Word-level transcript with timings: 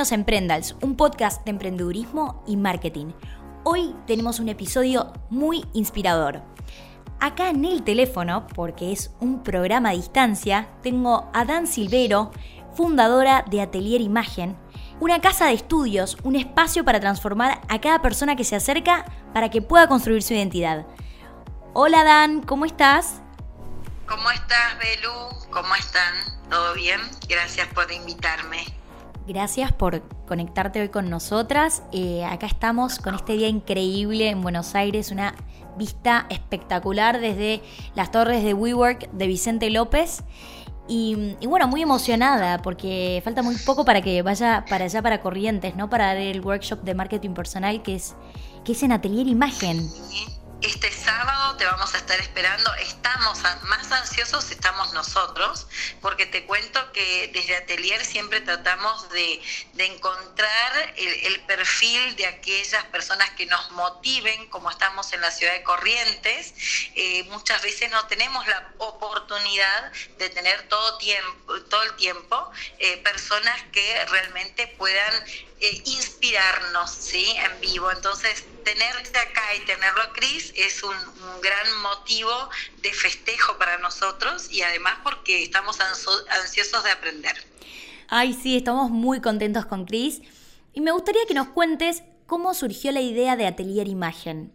Bienvenidos 0.00 0.18
Emprendals, 0.18 0.76
un 0.80 0.96
podcast 0.96 1.44
de 1.44 1.50
emprendedurismo 1.50 2.42
y 2.46 2.56
marketing. 2.56 3.12
Hoy 3.64 3.94
tenemos 4.06 4.40
un 4.40 4.48
episodio 4.48 5.12
muy 5.28 5.66
inspirador. 5.74 6.40
Acá 7.20 7.50
en 7.50 7.66
el 7.66 7.82
teléfono, 7.82 8.46
porque 8.54 8.92
es 8.92 9.10
un 9.20 9.42
programa 9.42 9.90
a 9.90 9.92
distancia, 9.92 10.70
tengo 10.82 11.28
a 11.34 11.44
Dan 11.44 11.66
Silvero, 11.66 12.30
fundadora 12.72 13.44
de 13.50 13.60
Atelier 13.60 14.00
Imagen, 14.00 14.56
una 15.00 15.20
casa 15.20 15.48
de 15.48 15.52
estudios, 15.52 16.16
un 16.22 16.34
espacio 16.34 16.82
para 16.82 16.98
transformar 16.98 17.60
a 17.68 17.78
cada 17.82 18.00
persona 18.00 18.36
que 18.36 18.44
se 18.44 18.56
acerca 18.56 19.04
para 19.34 19.50
que 19.50 19.60
pueda 19.60 19.86
construir 19.86 20.22
su 20.22 20.32
identidad. 20.32 20.86
Hola 21.74 22.04
Dan, 22.04 22.40
¿cómo 22.40 22.64
estás? 22.64 23.20
¿Cómo 24.08 24.30
estás, 24.30 24.78
Belu? 24.78 25.12
¿Cómo 25.50 25.74
están? 25.74 26.14
¿Todo 26.48 26.72
bien? 26.72 27.02
Gracias 27.28 27.68
por 27.74 27.92
invitarme. 27.92 28.79
Gracias 29.26 29.72
por 29.72 30.02
conectarte 30.26 30.80
hoy 30.80 30.88
con 30.88 31.10
nosotras. 31.10 31.82
Eh, 31.92 32.24
acá 32.24 32.46
estamos 32.46 32.98
con 32.98 33.14
este 33.14 33.34
día 33.34 33.48
increíble 33.48 34.28
en 34.28 34.40
Buenos 34.40 34.74
Aires, 34.74 35.10
una 35.10 35.34
vista 35.76 36.26
espectacular 36.30 37.20
desde 37.20 37.62
las 37.94 38.10
torres 38.10 38.42
de 38.42 38.54
WeWork 38.54 39.10
de 39.12 39.26
Vicente 39.26 39.70
López. 39.70 40.24
Y, 40.92 41.36
bueno, 41.46 41.68
muy 41.68 41.82
emocionada 41.82 42.62
porque 42.62 43.20
falta 43.24 43.42
muy 43.42 43.54
poco 43.58 43.84
para 43.84 44.02
que 44.02 44.22
vaya 44.22 44.64
para 44.68 44.86
allá 44.86 45.00
para 45.00 45.20
Corrientes, 45.20 45.76
¿no? 45.76 45.88
Para 45.88 46.06
dar 46.06 46.16
el 46.16 46.40
workshop 46.40 46.82
de 46.82 46.94
marketing 46.96 47.30
personal 47.30 47.80
que 47.82 47.94
es, 47.94 48.16
que 48.64 48.72
es 48.72 48.82
en 48.82 48.90
Atelier 48.90 49.28
Imagen. 49.28 49.88
Este 50.62 50.92
sábado 50.92 51.56
te 51.56 51.64
vamos 51.64 51.94
a 51.94 51.96
estar 51.96 52.20
esperando. 52.20 52.74
Estamos 52.74 53.38
más 53.62 53.90
ansiosos, 53.92 54.50
estamos 54.50 54.92
nosotros, 54.92 55.66
porque 56.02 56.26
te 56.26 56.44
cuento 56.44 56.92
que 56.92 57.30
desde 57.32 57.56
Atelier 57.56 58.04
siempre 58.04 58.42
tratamos 58.42 59.08
de, 59.08 59.40
encontrar 59.78 60.94
el, 60.96 61.40
perfil 61.46 62.14
de 62.16 62.26
aquellas 62.26 62.84
personas 62.86 63.30
que 63.30 63.46
nos 63.46 63.70
motiven, 63.70 64.48
como 64.50 64.70
estamos 64.70 65.10
en 65.14 65.22
la 65.22 65.30
ciudad 65.30 65.54
de 65.54 65.62
Corrientes. 65.62 66.52
Eh, 66.94 67.24
muchas 67.30 67.62
veces 67.62 67.90
no 67.90 68.06
tenemos 68.06 68.46
la 68.46 68.74
oportunidad 68.78 69.92
de 70.18 70.28
tener 70.28 70.68
todo, 70.68 70.98
tiempo, 70.98 71.60
todo 71.70 71.82
el 71.84 71.96
tiempo 71.96 72.50
eh, 72.78 72.98
personas 72.98 73.58
que 73.72 74.04
realmente 74.10 74.66
puedan 74.76 75.24
eh, 75.60 75.82
inspirarnos 75.84 76.90
¿sí? 76.90 77.26
en 77.36 77.60
vivo. 77.60 77.90
Entonces, 77.90 78.44
tenerte 78.64 79.18
acá 79.18 79.42
y 79.56 79.66
tenerlo 79.66 80.02
Cris 80.14 80.52
es 80.56 80.82
un, 80.82 80.94
gran 81.42 81.82
motivo 81.82 82.30
de 82.82 82.92
festejo 82.92 83.56
para 83.58 83.78
nosotros 83.78 84.50
y 84.50 84.62
además 84.62 84.94
porque 85.02 85.42
estamos 85.42 85.78
ansiosos 85.80 86.84
de 86.84 86.90
aprender. 86.90 87.34
Ay, 88.08 88.32
sí, 88.32 88.56
estamos 88.56 88.90
muy 88.90 89.20
contentos 89.20 89.66
con 89.66 89.84
Cris. 89.84 90.20
Y 90.72 90.80
me 90.80 90.92
gustaría 90.92 91.26
que 91.26 91.34
nos 91.34 91.48
cuentes 91.48 92.02
cómo 92.26 92.54
surgió 92.54 92.92
la 92.92 93.00
idea 93.00 93.36
de 93.36 93.46
Atelier 93.46 93.88
Imagen. 93.88 94.52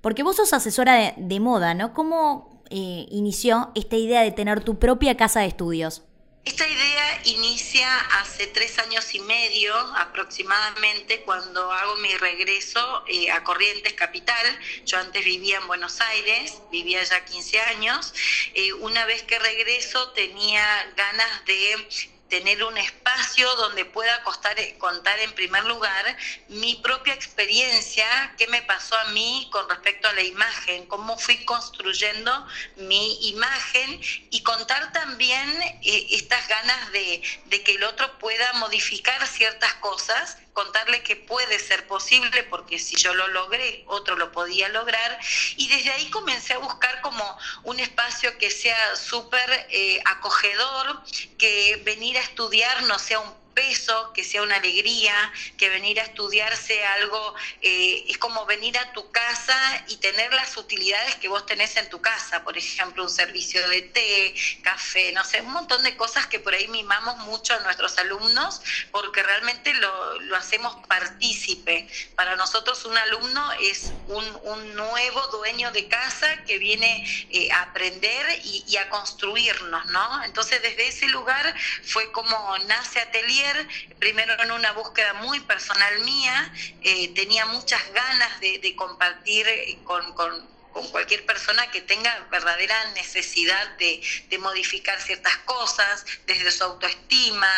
Porque 0.00 0.22
vos 0.22 0.36
sos 0.36 0.52
asesora 0.52 1.14
de, 1.16 1.40
moda, 1.40 1.74
¿no? 1.74 1.92
¿Cómo 1.92 2.62
eh, 2.70 3.06
inició 3.10 3.72
esta 3.74 3.96
idea 3.96 4.22
de 4.22 4.30
tener 4.30 4.62
tu 4.62 4.78
propia 4.78 5.16
casa 5.16 5.40
de 5.40 5.46
estudios? 5.46 6.05
Esta 6.46 6.68
idea 6.68 7.20
inicia 7.24 7.98
hace 8.20 8.46
tres 8.46 8.78
años 8.78 9.12
y 9.16 9.18
medio 9.18 9.74
aproximadamente 9.96 11.22
cuando 11.22 11.72
hago 11.72 11.96
mi 11.96 12.14
regreso 12.18 13.02
eh, 13.08 13.32
a 13.32 13.42
Corrientes 13.42 13.94
Capital. 13.94 14.46
Yo 14.84 14.96
antes 15.00 15.24
vivía 15.24 15.56
en 15.58 15.66
Buenos 15.66 16.00
Aires, 16.00 16.62
vivía 16.70 17.02
ya 17.02 17.24
15 17.24 17.60
años. 17.62 18.14
Eh, 18.54 18.72
una 18.74 19.04
vez 19.06 19.24
que 19.24 19.40
regreso 19.40 20.12
tenía 20.12 20.64
ganas 20.96 21.44
de 21.46 21.88
tener 22.28 22.62
un 22.64 22.76
espacio 22.76 23.54
donde 23.56 23.84
pueda 23.84 24.22
contar 24.22 24.58
en 25.20 25.32
primer 25.32 25.64
lugar 25.64 26.16
mi 26.48 26.76
propia 26.76 27.14
experiencia, 27.14 28.34
qué 28.36 28.46
me 28.48 28.62
pasó 28.62 28.96
a 28.96 29.10
mí 29.10 29.48
con 29.52 29.68
respecto 29.68 30.08
a 30.08 30.12
la 30.12 30.22
imagen, 30.22 30.86
cómo 30.86 31.18
fui 31.18 31.44
construyendo 31.44 32.46
mi 32.76 33.28
imagen 33.28 34.00
y 34.30 34.42
contar 34.42 34.92
también 34.92 35.50
eh, 35.82 36.06
estas 36.10 36.46
ganas 36.48 36.92
de, 36.92 37.22
que 37.64 37.74
el 37.74 37.84
otro 37.84 38.18
pueda 38.18 38.52
modificar 38.54 39.26
ciertas 39.26 39.74
cosas 39.74 40.38
contarle 40.56 41.02
que 41.02 41.16
puede 41.16 41.58
ser 41.58 41.86
posible, 41.86 42.42
porque 42.44 42.78
si 42.78 42.96
yo 42.96 43.12
lo 43.12 43.28
logré, 43.28 43.84
otro 43.88 44.16
lo 44.16 44.32
podía 44.32 44.70
lograr. 44.70 45.18
Y 45.58 45.68
desde 45.68 45.90
ahí 45.90 46.08
comencé 46.08 46.54
a 46.54 46.58
buscar 46.58 47.02
como 47.02 47.38
un 47.64 47.78
espacio 47.78 48.38
que 48.38 48.50
sea 48.50 48.96
súper 48.96 49.66
eh, 49.68 50.00
acogedor, 50.06 51.02
venir 51.84 52.18
a 52.18 52.22
estudiar 52.22 52.82
no 52.84 52.98
sea 52.98 53.20
un 53.20 53.45
peso, 53.56 54.12
que 54.12 54.22
sea 54.22 54.42
una 54.42 54.56
alegría, 54.56 55.14
que 55.56 55.70
venir 55.70 55.98
a 55.98 56.02
estudiarse 56.04 56.84
algo, 56.84 57.34
eh, 57.62 58.04
es 58.06 58.18
como 58.18 58.44
venir 58.44 58.76
a 58.78 58.92
tu 58.92 59.10
casa 59.10 59.58
y 59.88 59.96
tener 59.96 60.30
las 60.34 60.58
utilidades 60.58 61.14
que 61.16 61.28
vos 61.28 61.46
tenés 61.46 61.74
en 61.78 61.88
tu 61.88 62.02
casa, 62.02 62.44
por 62.44 62.58
ejemplo, 62.58 63.02
un 63.02 63.10
servicio 63.10 63.66
de 63.68 63.80
té, 63.80 64.34
café, 64.62 65.10
no 65.12 65.24
sé, 65.24 65.40
un 65.40 65.52
montón 65.52 65.82
de 65.82 65.96
cosas 65.96 66.26
que 66.26 66.38
por 66.38 66.52
ahí 66.52 66.68
mimamos 66.68 67.16
mucho 67.30 67.54
a 67.54 67.60
nuestros 67.60 67.96
alumnos 67.96 68.60
porque 68.90 69.22
realmente 69.22 69.72
lo, 69.74 70.20
lo 70.20 70.36
hacemos 70.36 70.76
partícipe. 70.86 71.88
Para 72.14 72.36
nosotros 72.36 72.84
un 72.84 72.96
alumno 72.98 73.52
es 73.60 73.94
un, 74.08 74.24
un 74.42 74.74
nuevo 74.74 75.26
dueño 75.28 75.72
de 75.72 75.88
casa 75.88 76.44
que 76.44 76.58
viene 76.58 77.06
eh, 77.30 77.50
a 77.52 77.62
aprender 77.62 78.26
y, 78.44 78.64
y 78.68 78.76
a 78.76 78.90
construirnos, 78.90 79.86
¿no? 79.86 80.24
Entonces 80.24 80.60
desde 80.60 80.88
ese 80.88 81.08
lugar 81.08 81.54
fue 81.82 82.12
como 82.12 82.58
nace 82.66 83.00
Atelier, 83.00 83.45
primero 83.98 84.34
en 84.42 84.52
una 84.52 84.72
búsqueda 84.72 85.14
muy 85.14 85.40
personal 85.40 86.00
mía, 86.00 86.52
eh, 86.82 87.14
tenía 87.14 87.46
muchas 87.46 87.80
ganas 87.92 88.40
de, 88.40 88.74
compartir 88.76 89.46
con, 89.84 90.12
con 90.14 90.55
con 90.76 90.86
cualquier 90.88 91.24
persona 91.24 91.70
que 91.70 91.80
tenga 91.80 92.26
verdadera 92.30 92.90
necesidad 92.90 93.66
de, 93.78 94.02
modificar 94.40 95.00
ciertas 95.00 95.34
cosas, 95.38 96.04
desde 96.26 96.52
su 96.52 96.62
autoestima, 96.64 97.48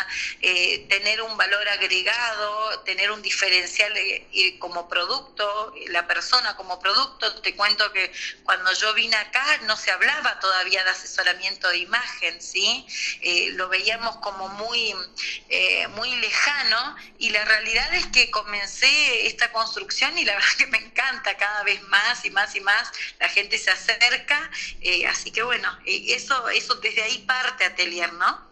eh, 0.40 0.86
tener 0.88 1.20
un 1.22 1.36
valor 1.36 1.68
agregado, 1.68 2.78
tener 2.84 3.10
un 3.10 3.20
diferencial 3.20 3.94
eh, 3.96 4.24
eh, 4.32 4.58
como 4.60 4.88
producto, 4.88 5.74
la 5.88 6.06
persona 6.06 6.54
como 6.54 6.78
producto. 6.78 7.42
Te 7.42 7.56
cuento 7.56 7.92
que 7.92 8.12
cuando 8.44 8.72
yo 8.74 8.94
vine 8.94 9.16
acá 9.16 9.58
no 9.62 9.76
se 9.76 9.90
hablaba 9.90 10.38
todavía 10.38 10.84
de 10.84 10.90
asesoramiento 10.90 11.68
de 11.70 11.78
imagen, 11.78 12.40
¿sí? 12.40 12.86
lo 13.54 13.68
veíamos 13.68 14.16
como 14.18 14.48
muy, 14.50 14.94
muy 15.90 16.14
lejano 16.16 16.96
y 17.18 17.30
la 17.30 17.44
realidad 17.44 17.92
es 17.94 18.06
que 18.06 18.30
comencé 18.30 19.26
esta 19.26 19.50
construcción 19.50 20.16
y 20.16 20.24
la 20.24 20.34
verdad 20.34 20.56
que 20.56 20.66
me 20.68 20.78
encanta 20.78 21.36
cada 21.36 21.64
vez 21.64 21.82
más 21.82 22.24
y 22.24 22.30
más 22.30 22.54
y 22.54 22.60
más 22.60 22.92
la 23.20 23.28
gente 23.28 23.58
se 23.58 23.70
acerca, 23.70 24.50
eh, 24.80 25.06
así 25.06 25.30
que 25.30 25.42
bueno, 25.42 25.68
eh, 25.86 26.14
eso, 26.14 26.48
eso 26.48 26.74
desde 26.76 27.02
ahí 27.02 27.24
parte 27.26 27.64
Atelier, 27.64 28.12
¿no? 28.12 28.48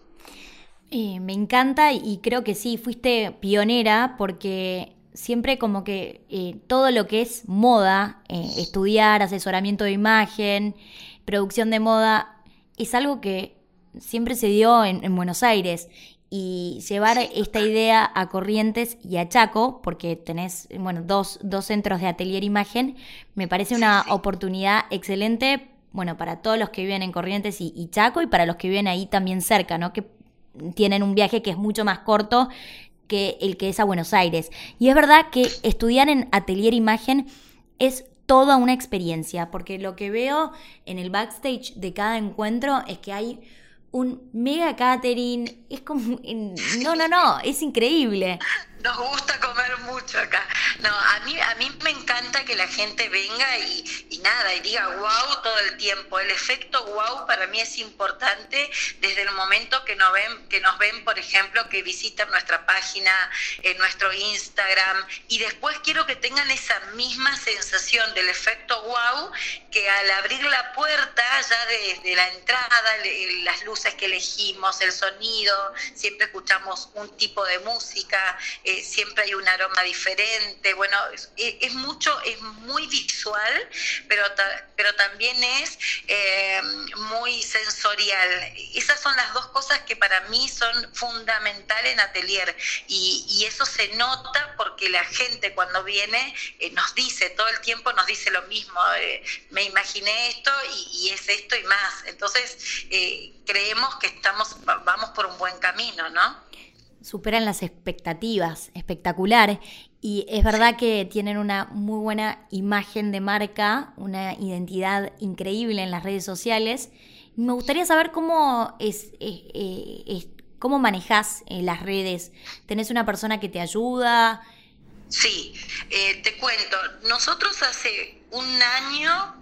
Eh, 0.91 1.21
me 1.21 1.33
encanta 1.33 1.93
y 1.93 2.21
creo 2.23 2.45
que 2.45 2.55
sí, 2.55 2.79
fuiste 2.79 3.33
pionera 3.41 4.15
porque 4.17 4.93
siempre 5.15 5.59
como 5.59 5.83
que 5.83 6.21
todo 6.69 6.91
lo 6.91 7.07
que 7.07 7.23
es 7.23 7.49
moda, 7.49 8.23
estudiar, 8.29 9.23
asesoramiento 9.23 9.85
de 9.85 9.93
imagen, 9.93 10.77
producción 11.25 11.71
de 11.71 11.81
moda, 11.81 12.41
es 12.77 12.95
algo 12.95 13.21
que 13.21 13.57
siempre 13.99 14.37
se 14.37 14.47
dio 14.49 14.85
en 14.85 15.17
Buenos 15.17 15.43
Aires 15.43 15.89
y 16.29 16.81
llevar 16.89 17.19
esta 17.19 17.61
idea 17.61 18.11
a 18.15 18.29
Corrientes 18.29 18.99
y 19.05 19.17
a 19.19 19.29
Chaco, 19.29 19.81
porque 19.83 20.17
tenés, 20.17 20.69
bueno, 20.79 21.03
dos, 21.05 21.39
dos 21.43 21.67
centros 21.67 22.01
de 22.01 22.09
atelier 22.09 22.43
imagen, 22.43 22.97
me 23.35 23.47
parece 23.47 23.77
una 23.77 24.05
oportunidad 24.11 24.87
excelente, 24.91 25.69
bueno, 25.93 26.17
para 26.17 26.43
todos 26.43 26.59
los 26.59 26.71
que 26.71 26.83
viven 26.83 27.03
en 27.03 27.13
Corrientes 27.13 27.61
y, 27.61 27.89
Chaco 27.91 28.23
y 28.23 28.27
para 28.27 28.45
los 28.45 28.57
que 28.57 28.69
viven 28.69 28.89
ahí 28.89 29.07
también 29.07 29.41
cerca, 29.41 29.79
¿no? 29.79 29.93
Que 29.93 30.05
tienen 30.75 31.03
un 31.03 31.15
viaje 31.15 31.43
que 31.43 31.51
es 31.51 31.57
mucho 31.57 31.85
más 31.85 32.01
corto 32.01 32.49
que 33.07 33.39
el 33.41 33.57
que 33.57 33.69
es 33.69 33.79
a 33.79 33.85
Buenos 33.85 34.13
Aires. 34.13 34.51
Y 34.79 34.89
es 34.89 34.95
verdad 34.95 35.27
que 35.31 35.49
estudiar 35.63 36.09
en 36.09 36.29
atelier 36.33 36.75
imagen 36.75 37.29
es 37.79 38.05
toda 38.27 38.57
una 38.57 38.73
experiencia, 38.73 39.51
porque 39.53 39.79
lo 39.79 39.95
que 39.95 40.11
veo 40.11 40.53
en 40.85 40.99
el 40.99 41.11
backstage 41.11 41.75
de 41.75 41.93
cada 41.93 42.19
encuentro 42.19 42.83
es 42.89 42.99
que 42.99 43.13
hay 43.13 43.41
un 43.93 44.29
mega 44.33 44.77
catering. 44.77 45.65
Es 45.69 45.81
como. 45.81 46.21
No, 46.83 46.95
no, 46.95 47.09
no, 47.09 47.39
es 47.41 47.63
increíble. 47.63 48.39
Nos 48.81 48.97
gusta 48.97 49.41
comer 49.41 49.79
mucho 49.79 50.19
acá. 50.19 50.47
No, 50.81 50.91
a 50.91 51.21
mí, 51.21 51.39
a 51.41 51.55
mí 51.55 51.71
me 51.83 51.91
encanta 51.91 52.45
que 52.45 52.55
la 52.55 52.69
gente 52.69 53.09
venga 53.09 53.59
y, 53.59 54.19
nada, 54.23 54.55
y 54.55 54.61
diga 54.61 54.87
wow 54.89 55.43
todo 55.43 55.59
el 55.61 55.77
tiempo. 55.79 56.19
El 56.19 56.31
efecto 56.31 56.85
wow 56.85 57.27
para 57.27 57.47
mí 57.47 57.61
es 57.61 57.79
importante 57.79 58.71
desde 59.01 59.23
el 59.23 59.31
momento 59.33 59.83
que 59.85 59.97
nos 59.97 60.13
ven, 60.13 60.49
que 60.49 60.61
nos 60.61 60.77
ven, 60.79 61.05
por 61.05 61.19
ejemplo, 61.19 61.69
que 61.71 61.83
visitan 61.83 62.31
nuestra 62.31 62.67
página, 62.67 63.13
en 63.63 63.79
nuestro 63.79 64.13
Instagram, 64.13 65.07
y 65.29 65.39
después 65.39 65.79
quiero 65.81 66.05
que 66.07 66.17
tengan 66.17 66.51
esa 66.51 66.79
misma 66.95 67.35
sensación 67.37 68.13
del 68.15 68.29
efecto 68.29 68.81
wow, 68.83 69.33
que 69.71 69.89
al 69.89 70.11
abrir 70.13 70.43
la 70.45 70.73
puerta, 70.73 71.23
ya 71.49 71.67
desde 71.67 72.15
la 72.15 72.29
entrada, 72.29 72.97
las 73.43 73.65
luces 73.65 73.95
que 73.95 74.07
elegimos, 74.07 74.81
el 74.81 74.93
sonido, 74.93 75.75
siempre 75.95 76.27
escuchamos 76.27 76.91
un 76.95 77.15
tipo 77.17 77.45
de 77.45 77.59
música 77.61 78.39
eh, 78.67 78.83
siempre 78.83 79.23
hay 79.23 79.35
un 79.35 79.49
aroma 79.49 79.81
diferente, 79.83 80.75
bueno, 80.75 80.99
es, 81.37 81.73
mucho, 81.75 82.21
es 82.23 82.41
muy 82.41 82.89
visual, 82.89 83.69
pero, 84.09 84.25
pero 84.75 84.93
también 84.97 85.43
es 85.45 85.79
eh, 86.09 86.61
muy 86.97 87.43
sensorial. 87.45 88.53
Esas 88.75 89.01
son 89.01 89.15
las 89.15 89.33
dos 89.35 89.47
cosas 89.49 89.81
que 89.83 89.95
para 89.95 90.21
mí 90.23 90.49
son 90.49 90.93
fundamentales 90.95 91.93
en 91.93 92.01
Atelier 92.01 92.57
y, 92.89 93.25
y 93.29 93.45
eso 93.45 93.65
se 93.65 93.87
nota 93.95 94.55
porque 94.57 94.89
la 94.89 95.05
gente 95.05 95.55
cuando 95.55 95.85
viene 95.85 96.35
nos 96.73 96.93
dice, 96.97 97.31
todo 97.31 97.49
el 97.49 97.61
tiempo 97.61 97.93
nos 97.93 98.07
dice 98.07 98.33
lo 98.33 98.43
mismo, 98.43 98.81
me 99.51 99.63
imaginé 99.63 100.31
esto 100.31 100.51
y, 100.93 101.11
es 101.11 101.29
esto 101.29 101.55
y 101.55 101.63
más. 101.63 102.03
Entonces, 102.07 102.59
creemos 103.47 103.95
que 104.01 104.09
estamos, 104.09 104.57
vamos 104.65 105.11
por 105.11 105.27
un 105.27 105.39
buen 105.39 105.57
camino, 105.59 106.11
¿no? 106.11 106.46
Superan 107.01 107.45
las 107.45 107.63
expectativas, 107.63 108.71
espectacular. 108.75 109.61
Y 110.01 110.27
es 110.29 110.45
verdad 110.45 110.77
que 110.77 111.05
tienen 111.11 111.37
una 111.37 111.67
muy 111.73 112.01
buena 112.01 112.47
imagen 112.51 113.13
de 113.13 113.21
marca, 113.21 113.93
una 113.97 114.35
identidad 114.35 115.13
increíble 115.21 115.83
en 115.83 115.91
las 115.91 116.03
redes 116.03 116.25
sociales. 116.25 116.91
Me 117.37 117.53
gustaría 117.53 117.85
saber 117.85 118.13
cómo 118.13 118.77
es, 118.79 119.09
eh, 119.21 120.27
cómo 120.59 120.79
manejas 120.79 121.43
eh, 121.47 121.63
las 121.63 121.83
redes. 121.83 122.33
¿Tenés 122.67 122.91
una 122.91 123.05
persona 123.07 123.41
que 123.41 123.49
te 123.49 123.61
ayuda? 123.61 124.43
Sí, 125.09 125.55
eh, 125.91 126.21
te 126.23 126.37
cuento. 126.39 126.77
Nosotros 127.09 127.63
hace 127.63 128.23
un 128.37 128.63
año, 128.63 129.35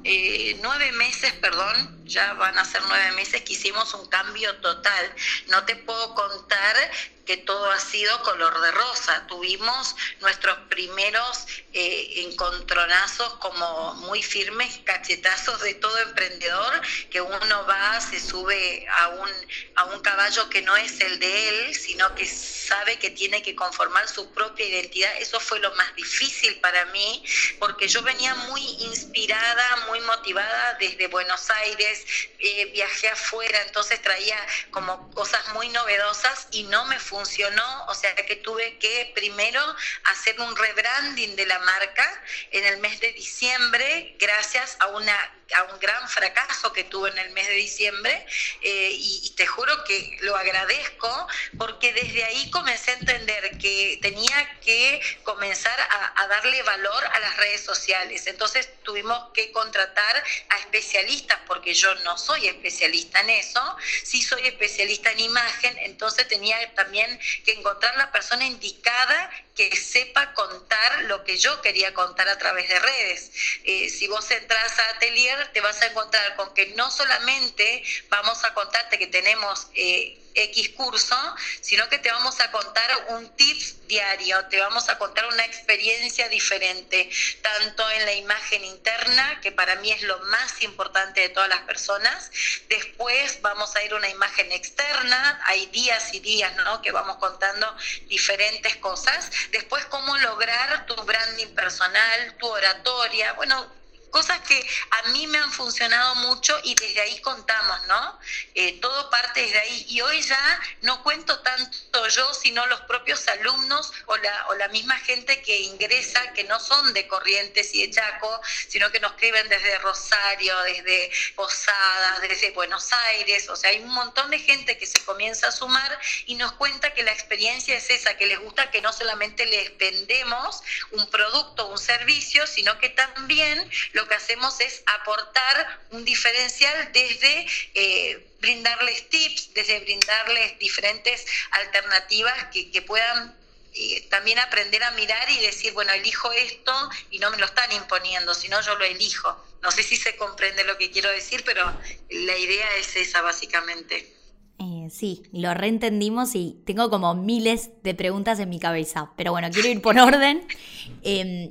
nueve 0.60 0.92
meses, 0.92 1.32
perdón, 1.34 2.04
ya 2.06 2.34
van 2.34 2.56
a 2.58 2.64
ser 2.64 2.82
nueve 2.86 3.10
meses 3.12 3.42
que 3.42 3.54
hicimos 3.54 3.92
un 3.94 4.06
cambio 4.06 4.54
total. 4.60 5.14
No 5.48 5.64
te 5.64 5.74
puedo 5.74 6.14
contar 6.14 6.76
que 7.24 7.38
todo 7.38 7.70
ha 7.70 7.80
sido 7.80 8.22
color 8.22 8.60
de 8.60 8.70
rosa. 8.70 9.26
Tuvimos 9.26 9.96
nuestros 10.20 10.58
primeros 10.68 11.46
eh, 11.72 12.24
encontronazos 12.28 13.34
como 13.34 13.94
muy 13.94 14.22
firmes, 14.22 14.80
cachetazos 14.84 15.60
de 15.62 15.74
todo 15.74 15.98
emprendedor, 15.98 16.82
que 17.10 17.20
uno 17.20 17.66
va, 17.66 18.00
se 18.00 18.20
sube 18.20 18.86
a 18.98 19.08
un, 19.08 19.30
a 19.76 19.84
un 19.84 20.00
caballo 20.00 20.48
que 20.50 20.62
no 20.62 20.76
es 20.76 21.00
el 21.00 21.18
de 21.18 21.48
él, 21.48 21.74
sino 21.74 22.14
que 22.14 22.26
sabe 22.26 22.98
que 22.98 23.10
tiene 23.10 23.42
que 23.42 23.54
conformar 23.54 24.08
su 24.08 24.30
propia 24.32 24.66
identidad. 24.66 25.16
Eso 25.18 25.40
fue 25.40 25.60
lo 25.60 25.74
más 25.74 25.94
difícil 25.96 26.60
para 26.60 26.84
mí, 26.86 27.24
porque 27.58 27.88
yo 27.88 28.02
venía 28.02 28.34
muy 28.34 28.60
inspirada, 28.84 29.76
muy 29.88 30.00
motivada 30.00 30.74
desde 30.74 31.06
Buenos 31.08 31.50
Aires, 31.50 32.04
eh, 32.38 32.66
viajé 32.66 33.08
afuera, 33.08 33.60
entonces 33.62 34.00
traía 34.02 34.38
como 34.70 35.10
cosas 35.10 35.46
muy 35.54 35.68
novedosas 35.68 36.48
y 36.50 36.64
no 36.64 36.84
me 36.86 36.98
funcionó, 36.98 37.86
o 37.86 37.94
sea 37.94 38.14
que 38.14 38.36
tuve 38.36 38.78
que 38.78 39.12
primero 39.14 39.60
hacer 40.04 40.40
un 40.40 40.54
rebranding 40.56 41.36
de 41.36 41.46
la 41.46 41.58
marca 41.60 42.22
en 42.50 42.64
el 42.64 42.78
mes 42.78 43.00
de 43.00 43.12
diciembre 43.12 44.14
gracias 44.18 44.76
a 44.80 44.88
una 44.88 45.16
a 45.54 45.62
un 45.64 45.78
gran 45.78 46.08
fracaso 46.08 46.72
que 46.72 46.84
tuve 46.84 47.10
en 47.10 47.18
el 47.18 47.30
mes 47.30 47.46
de 47.48 47.54
diciembre 47.54 48.26
eh, 48.60 48.90
y, 48.92 49.30
te 49.34 49.46
juro 49.48 49.82
que 49.82 50.16
lo 50.20 50.36
agradezco 50.36 51.28
porque 51.58 51.92
desde 51.92 52.22
ahí 52.22 52.50
comencé 52.50 52.92
a 52.92 52.94
entender 52.94 53.58
que 53.58 53.98
tenía 54.00 54.60
que 54.60 55.00
comenzar 55.24 55.76
a, 55.80 56.26
darle 56.28 56.62
valor 56.62 57.04
a 57.04 57.18
las 57.18 57.36
redes 57.36 57.62
sociales. 57.62 58.26
Entonces 58.26 58.68
tuvimos 58.82 59.32
que 59.34 59.50
contratar 59.52 60.24
a 60.48 60.58
especialistas 60.58 61.38
porque 61.46 61.74
yo 61.74 61.94
no 61.96 62.16
soy 62.16 62.46
especialista 62.46 63.20
en 63.20 63.30
eso, 63.30 63.76
sí 64.04 64.22
soy 64.22 64.46
especialista 64.46 65.10
en 65.10 65.20
imagen, 65.20 65.76
entonces 65.78 66.26
tenía 66.28 66.74
también 66.74 67.18
que 67.44 67.52
encontrar 67.52 67.96
la 67.96 68.10
persona 68.12 68.44
indicada 68.46 69.30
que 69.54 69.74
sepa 69.76 70.32
contar 70.34 71.04
lo 71.04 71.24
que 71.24 71.36
yo 71.36 71.60
quería 71.62 71.94
contar 71.94 72.28
a 72.28 72.38
través 72.38 72.68
de 72.68 72.78
redes. 72.78 73.30
Eh, 73.64 73.88
si 73.88 74.08
vos 74.08 74.28
entras 74.30 74.78
a 74.78 74.90
Atelier, 74.96 75.43
te 75.52 75.60
vas 75.60 75.80
a 75.82 75.86
encontrar 75.86 76.36
con 76.36 76.52
que 76.54 76.66
no 76.74 76.90
solamente 76.90 77.82
vamos 78.08 78.44
a 78.44 78.54
contarte 78.54 78.98
que 78.98 79.06
tenemos... 79.06 79.68
Eh, 79.74 80.20
X 80.34 80.70
curso, 80.70 81.16
sino 81.60 81.88
que 81.88 81.98
te 81.98 82.10
vamos 82.10 82.40
a 82.40 82.50
contar 82.50 83.06
un 83.10 83.28
tips 83.36 83.86
diario, 83.86 84.44
te 84.46 84.58
vamos 84.58 84.88
a 84.88 84.98
contar 84.98 85.26
una 85.26 85.44
experiencia 85.44 86.28
diferente, 86.28 87.08
tanto 87.42 87.88
en 87.90 88.04
la 88.04 88.14
imagen 88.14 88.64
interna, 88.64 89.40
que 89.40 89.52
para 89.52 89.76
mí 89.76 89.92
es 89.92 90.02
lo 90.02 90.18
más 90.24 90.62
importante 90.62 91.20
de 91.20 91.28
todas 91.28 91.48
las 91.48 91.60
personas, 91.62 92.30
después 92.68 93.40
vamos 93.42 93.74
a 93.76 93.84
ir 93.84 93.92
a 93.92 93.96
una 93.96 94.08
imagen 94.08 94.50
externa, 94.52 95.40
hay 95.46 95.66
días 95.66 96.12
y 96.12 96.20
días, 96.20 96.54
¿no? 96.56 96.82
Que 96.82 96.90
vamos 96.90 97.16
contando 97.18 97.76
diferentes 98.06 98.76
cosas, 98.76 99.30
después 99.52 99.84
cómo 99.86 100.16
lograr 100.18 100.86
tu 100.86 100.96
branding 101.04 101.54
personal, 101.54 102.36
tu 102.38 102.46
oratoria, 102.48 103.32
bueno, 103.34 103.83
cosas 104.14 104.38
que 104.42 104.64
a 104.92 105.08
mí 105.08 105.26
me 105.26 105.38
han 105.38 105.50
funcionado 105.50 106.14
mucho 106.14 106.56
y 106.62 106.76
desde 106.76 107.00
ahí 107.00 107.20
contamos, 107.20 107.84
¿no? 107.88 108.20
Eh, 108.54 108.78
todo 108.80 109.10
parte 109.10 109.42
desde 109.42 109.58
ahí. 109.58 109.86
Y 109.88 110.02
hoy 110.02 110.22
ya 110.22 110.60
no 110.82 111.02
cuento 111.02 111.40
tanto 111.40 112.06
yo, 112.06 112.32
sino 112.32 112.64
los 112.66 112.80
propios 112.82 113.26
alumnos 113.26 113.92
o 114.06 114.16
la, 114.16 114.46
o 114.50 114.54
la 114.54 114.68
misma 114.68 114.96
gente 115.00 115.42
que 115.42 115.62
ingresa, 115.62 116.32
que 116.32 116.44
no 116.44 116.60
son 116.60 116.94
de 116.94 117.08
Corrientes 117.08 117.74
y 117.74 117.84
de 117.84 117.92
Chaco, 117.92 118.40
sino 118.68 118.88
que 118.92 119.00
nos 119.00 119.10
escriben 119.14 119.48
desde 119.48 119.78
Rosario, 119.78 120.60
desde 120.62 121.10
Posadas, 121.34 122.20
desde 122.20 122.52
Buenos 122.52 122.92
Aires. 122.92 123.48
O 123.48 123.56
sea, 123.56 123.70
hay 123.70 123.80
un 123.80 123.90
montón 123.90 124.30
de 124.30 124.38
gente 124.38 124.78
que 124.78 124.86
se 124.86 125.04
comienza 125.04 125.48
a 125.48 125.50
sumar 125.50 125.98
y 126.26 126.36
nos 126.36 126.52
cuenta 126.52 126.94
que 126.94 127.02
la 127.02 127.10
experiencia 127.10 127.76
es 127.76 127.90
esa, 127.90 128.16
que 128.16 128.26
les 128.26 128.38
gusta 128.38 128.70
que 128.70 128.80
no 128.80 128.92
solamente 128.92 129.44
les 129.46 129.76
vendemos 129.76 130.62
un 130.92 131.10
producto, 131.10 131.66
un 131.66 131.78
servicio, 131.78 132.46
sino 132.46 132.78
que 132.78 132.90
también 132.90 133.68
lo 133.90 134.03
lo 134.04 134.08
que 134.08 134.16
hacemos 134.16 134.60
es 134.60 134.82
aportar 135.00 135.80
un 135.92 136.04
diferencial 136.04 136.92
desde 136.92 137.46
eh, 137.74 138.26
brindarles 138.38 139.08
tips, 139.08 139.54
desde 139.54 139.80
brindarles 139.80 140.58
diferentes 140.58 141.24
alternativas 141.52 142.34
que, 142.52 142.82
puedan 142.82 143.34
eh, 143.72 144.06
también 144.10 144.38
aprender 144.38 144.82
a 144.82 144.90
mirar 144.90 145.30
y 145.30 145.40
decir, 145.40 145.72
bueno, 145.72 145.92
elijo 145.92 146.30
esto 146.32 146.72
y 147.10 147.18
no 147.18 147.30
me 147.30 147.38
lo 147.38 147.46
están 147.46 147.72
imponiendo, 147.72 148.34
sino 148.34 148.60
yo 148.60 148.74
lo 148.76 148.84
elijo. 148.84 149.42
No 149.62 149.70
sé 149.70 149.82
si 149.82 149.96
se 149.96 150.16
comprende 150.16 150.64
lo 150.64 150.76
que 150.76 150.90
quiero 150.90 151.10
decir, 151.10 151.42
pero 151.46 151.64
la 152.10 152.36
idea 152.36 152.76
es 152.76 152.94
esa 152.96 153.22
básicamente. 153.22 154.12
Eh, 154.58 154.88
sí, 154.90 155.22
lo 155.32 155.54
reentendimos 155.54 156.34
y 156.34 156.62
tengo 156.66 156.90
como 156.90 157.14
miles 157.14 157.70
de 157.82 157.94
preguntas 157.94 158.38
en 158.38 158.50
mi 158.50 158.60
cabeza, 158.60 159.12
pero 159.16 159.32
bueno, 159.32 159.48
quiero 159.50 159.68
ir 159.68 159.80
por 159.80 159.98
orden. 159.98 160.46
Em, 161.02 161.50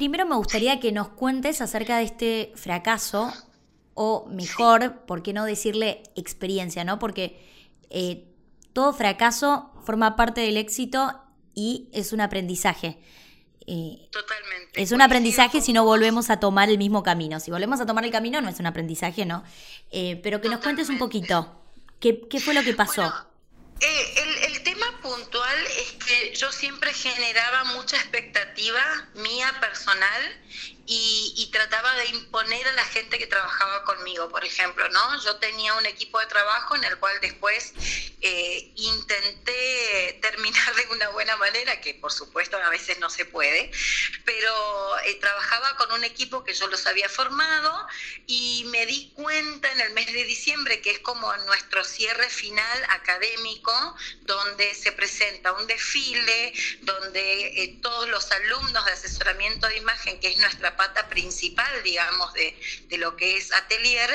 Primero 0.00 0.24
me 0.24 0.34
gustaría 0.34 0.80
que 0.80 0.92
nos 0.92 1.08
cuentes 1.08 1.60
acerca 1.60 1.98
de 1.98 2.04
este 2.04 2.52
fracaso, 2.54 3.30
o 3.92 4.26
mejor, 4.30 5.04
¿por 5.04 5.22
qué 5.22 5.34
no 5.34 5.44
decirle 5.44 6.04
experiencia, 6.16 6.84
no? 6.84 6.98
Porque 6.98 7.38
eh, 7.90 8.24
todo 8.72 8.94
fracaso 8.94 9.70
forma 9.84 10.16
parte 10.16 10.40
del 10.40 10.56
éxito 10.56 11.20
y 11.54 11.90
es 11.92 12.14
un 12.14 12.22
aprendizaje. 12.22 12.98
Eh, 13.66 14.08
Totalmente. 14.10 14.82
Es 14.82 14.92
un 14.92 15.02
aprendizaje 15.02 15.60
si 15.60 15.74
no 15.74 15.84
volvemos 15.84 16.30
a 16.30 16.40
tomar 16.40 16.70
el 16.70 16.78
mismo 16.78 17.02
camino. 17.02 17.38
Si 17.38 17.50
volvemos 17.50 17.78
a 17.82 17.84
tomar 17.84 18.02
el 18.06 18.10
camino 18.10 18.40
no 18.40 18.48
es 18.48 18.58
un 18.58 18.64
aprendizaje, 18.64 19.26
¿no? 19.26 19.44
Eh, 19.90 20.18
pero 20.22 20.40
que 20.40 20.48
nos 20.48 20.60
cuentes 20.60 20.88
un 20.88 20.96
poquito. 20.96 21.60
¿Qué, 21.98 22.26
fue 22.42 22.54
lo 22.54 22.62
que 22.62 22.72
pasó? 22.72 23.12
El, 23.80 24.62
tema 24.62 25.00
puntual 25.02 25.66
es 25.78 25.92
que 26.04 26.34
yo 26.36 26.52
siempre 26.52 26.92
generaba 26.92 27.64
mucha 27.64 27.96
expectativa 27.96 29.08
mía 29.14 29.52
personal 29.60 30.22
y, 30.92 31.48
trataba 31.52 31.94
de 31.96 32.06
imponer 32.06 32.66
a 32.66 32.72
la 32.72 32.84
gente 32.84 33.18
que 33.18 33.26
trabajaba 33.26 33.84
conmigo, 33.84 34.28
por 34.28 34.44
ejemplo, 34.44 34.88
¿no? 34.88 35.22
Yo 35.22 35.36
tenía 35.36 35.74
un 35.74 35.86
equipo 35.86 36.18
de 36.18 36.26
trabajo 36.26 36.74
en 36.74 36.84
el 36.84 36.96
cual 36.98 37.14
después 37.20 37.72
eh, 38.20 38.72
intenté 38.74 40.18
terminar 40.22 40.74
de 40.74 40.86
una 40.90 41.08
buena 41.10 41.36
manera, 41.36 41.80
que 41.80 41.94
por 41.94 42.12
supuesto 42.12 42.56
a 42.56 42.68
veces 42.70 42.98
no 42.98 43.08
se 43.08 43.24
puede, 43.24 43.70
pero 44.24 44.98
eh, 45.04 45.14
trabajaba 45.20 45.76
con 45.76 45.92
un 45.92 46.02
equipo 46.02 46.42
que 46.42 46.54
yo 46.54 46.66
los 46.66 46.84
había 46.86 47.08
formado 47.08 47.86
y 48.26 48.64
me 48.68 48.84
di 48.86 49.12
cuenta 49.14 49.70
en 49.70 49.80
el 49.80 49.92
mes 49.92 50.06
de 50.06 50.24
diciembre, 50.24 50.80
que 50.80 50.90
es 50.90 50.98
como 51.00 51.36
nuestro 51.38 51.84
cierre 51.84 52.28
final 52.30 52.84
académico, 52.88 53.96
donde 54.22 54.74
se 54.74 54.90
presenta 54.90 55.52
un 55.52 55.66
desfile, 55.68 56.52
donde 56.80 57.62
eh, 57.62 57.78
todos 57.80 58.08
los 58.08 58.30
alumnos 58.32 58.84
de 58.86 58.92
asesoramiento 58.92 59.68
de 59.68 59.76
imagen, 59.76 60.18
que 60.18 60.28
es 60.28 60.38
nuestra 60.38 60.76
pata 60.80 61.10
principal, 61.10 61.82
digamos, 61.82 62.32
de, 62.32 62.56
lo 62.96 63.14
que 63.14 63.36
es 63.36 63.52
Atelier, 63.52 64.10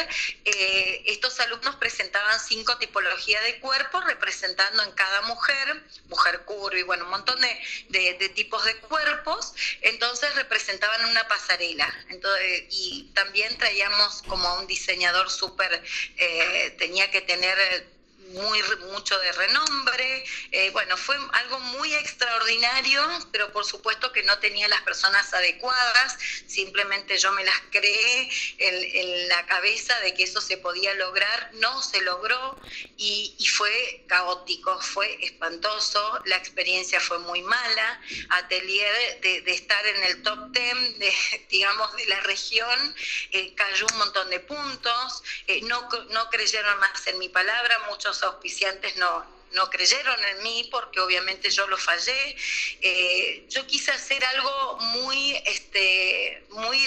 eh, 0.46 1.04
estos 1.06 1.40
alumnos 1.40 1.76
presentaban 1.76 2.40
cinco 2.40 2.76
tipologías 2.80 3.44
de 3.44 3.60
cuerpos 3.60 4.04
representando 4.06 4.82
en 4.82 4.92
cada 4.94 5.22
mujer, 5.22 5.84
mujer 6.10 6.42
curva 6.46 6.80
y 6.80 6.82
bueno, 6.82 7.04
un 7.04 7.12
montón 7.12 7.40
de, 7.40 8.32
tipos 8.34 8.66
de 8.66 8.76
cuerpos, 8.78 9.54
entonces 9.82 10.34
representaban 10.34 11.06
una 11.06 11.28
pasarela. 11.28 11.88
Entonces, 12.10 12.64
y 12.72 13.12
también 13.14 13.56
traíamos 13.60 14.24
como 14.24 14.52
un 14.56 14.66
diseñador 14.66 15.30
súper, 15.30 15.84
eh, 16.18 16.76
tenía 16.80 17.12
que 17.12 17.22
tener 17.22 17.95
muy, 18.36 18.62
mucho 18.92 19.18
de 19.20 19.32
renombre. 19.32 20.24
Eh, 20.52 20.70
bueno, 20.72 20.96
fue 20.98 21.18
algo 21.34 21.60
muy 21.60 21.94
extraordinario, 21.94 23.02
pero 23.32 23.52
por 23.52 23.66
supuesto 23.66 24.12
que 24.12 24.24
no 24.24 24.38
tenía 24.40 24.68
las 24.68 24.82
personas 24.82 25.34
adecuadas, 25.34 26.18
simplemente 26.48 27.18
yo 27.18 27.32
me 27.32 27.44
las 27.44 27.60
creé 27.72 28.30
en, 28.58 29.30
la 29.30 29.46
cabeza 29.46 29.98
de 30.02 30.14
que 30.14 30.24
eso 30.24 30.42
se 30.42 30.58
podía 30.58 30.94
lograr, 30.96 31.50
no 31.54 31.82
se 31.82 32.02
logró 32.02 32.60
y, 32.98 33.36
fue 33.56 34.04
caótico, 34.08 34.80
fue 34.82 35.18
espantoso, 35.24 36.20
la 36.26 36.36
experiencia 36.36 37.00
fue 37.00 37.20
muy 37.20 37.42
mala, 37.42 38.02
Atelier 38.30 39.22
de, 39.22 39.44
estar 39.48 39.86
en 39.88 40.04
el 40.04 40.22
top 40.24 40.52
10, 40.52 41.00
de, 41.00 41.14
digamos, 41.50 41.96
de 41.96 42.06
la 42.08 42.20
región, 42.22 42.96
eh, 43.32 43.54
cayó 43.56 43.86
un 43.92 43.98
montón 44.00 44.30
de 44.30 44.40
puntos, 44.42 45.24
eh, 45.48 45.62
no, 45.64 45.88
no 46.10 46.30
creyeron 46.30 46.78
más 46.80 47.08
en 47.08 47.18
mi 47.20 47.30
palabra, 47.30 47.80
muchos 47.90 48.24
auspiciantes 48.26 48.98
no, 48.98 49.35
no 49.56 49.70
creyeron 49.70 50.24
en 50.26 50.44
mí 50.44 50.68
porque 50.70 51.00
obviamente 51.00 51.50
yo 51.50 51.66
lo 51.68 51.78
fallé. 51.78 52.36
Eh, 52.82 53.46
yo 53.50 53.66
quise 53.66 53.92
hacer 53.92 54.24
algo 54.24 54.78
muy, 54.80 55.36
este, 55.46 56.44
muy 56.50 56.78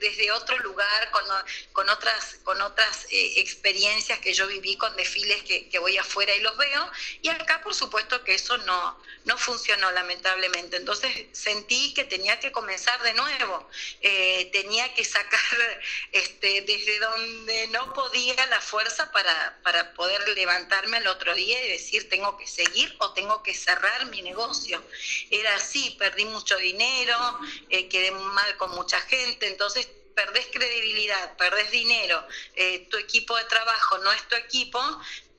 desde 0.00 0.32
otro 0.32 0.58
lugar, 0.58 1.10
con, 1.10 1.24
con 1.72 1.88
otras, 1.88 2.38
con 2.42 2.60
otras 2.60 3.06
eh, 3.10 3.34
experiencias 3.36 4.18
que 4.18 4.32
yo 4.32 4.46
viví 4.46 4.76
con 4.76 4.94
desfiles 4.96 5.42
que, 5.44 5.68
que, 5.68 5.78
voy 5.78 5.96
afuera 5.98 6.34
y 6.34 6.40
los 6.40 6.56
veo. 6.56 6.90
Y 7.22 7.28
acá, 7.28 7.60
por 7.62 7.74
supuesto, 7.74 8.24
que 8.24 8.34
eso 8.34 8.56
no, 8.58 8.98
no 9.24 9.36
funcionó, 9.38 9.90
lamentablemente. 9.92 10.76
Entonces 10.76 11.10
sentí 11.32 11.92
que 11.94 12.04
tenía 12.04 12.40
que 12.40 12.50
comenzar 12.50 13.02
de 13.02 13.12
nuevo. 13.14 13.68
Eh, 14.00 14.48
tenía 14.52 14.92
que 14.94 15.04
sacar 15.04 15.40
este, 16.12 16.62
desde 16.62 16.98
donde 16.98 17.68
no 17.68 17.92
podía 17.92 18.46
la 18.46 18.60
fuerza 18.60 19.12
para, 19.12 19.58
para 19.62 19.92
poder 19.92 20.26
levantarme 20.30 20.98
el 20.98 21.06
otro 21.06 21.34
día 21.34 21.62
y 21.64 21.68
decir, 21.68 21.89
tengo 22.08 22.36
que 22.36 22.46
seguir 22.46 22.94
o 22.98 23.12
tengo 23.12 23.42
que 23.42 23.54
cerrar 23.54 24.06
mi 24.06 24.22
negocio. 24.22 24.82
Era 25.30 25.54
así, 25.56 25.96
perdí 25.98 26.24
mucho 26.24 26.56
dinero, 26.56 27.16
eh, 27.68 27.88
quedé 27.88 28.10
mal 28.12 28.56
con 28.56 28.70
mucha 28.72 29.00
gente, 29.00 29.48
entonces 29.48 29.88
perdés 30.14 30.48
credibilidad, 30.52 31.36
perdés 31.36 31.70
dinero, 31.70 32.24
eh, 32.54 32.86
tu 32.90 32.96
equipo 32.96 33.36
de 33.36 33.44
trabajo 33.44 33.98
no 33.98 34.12
es 34.12 34.28
tu 34.28 34.36
equipo, 34.36 34.80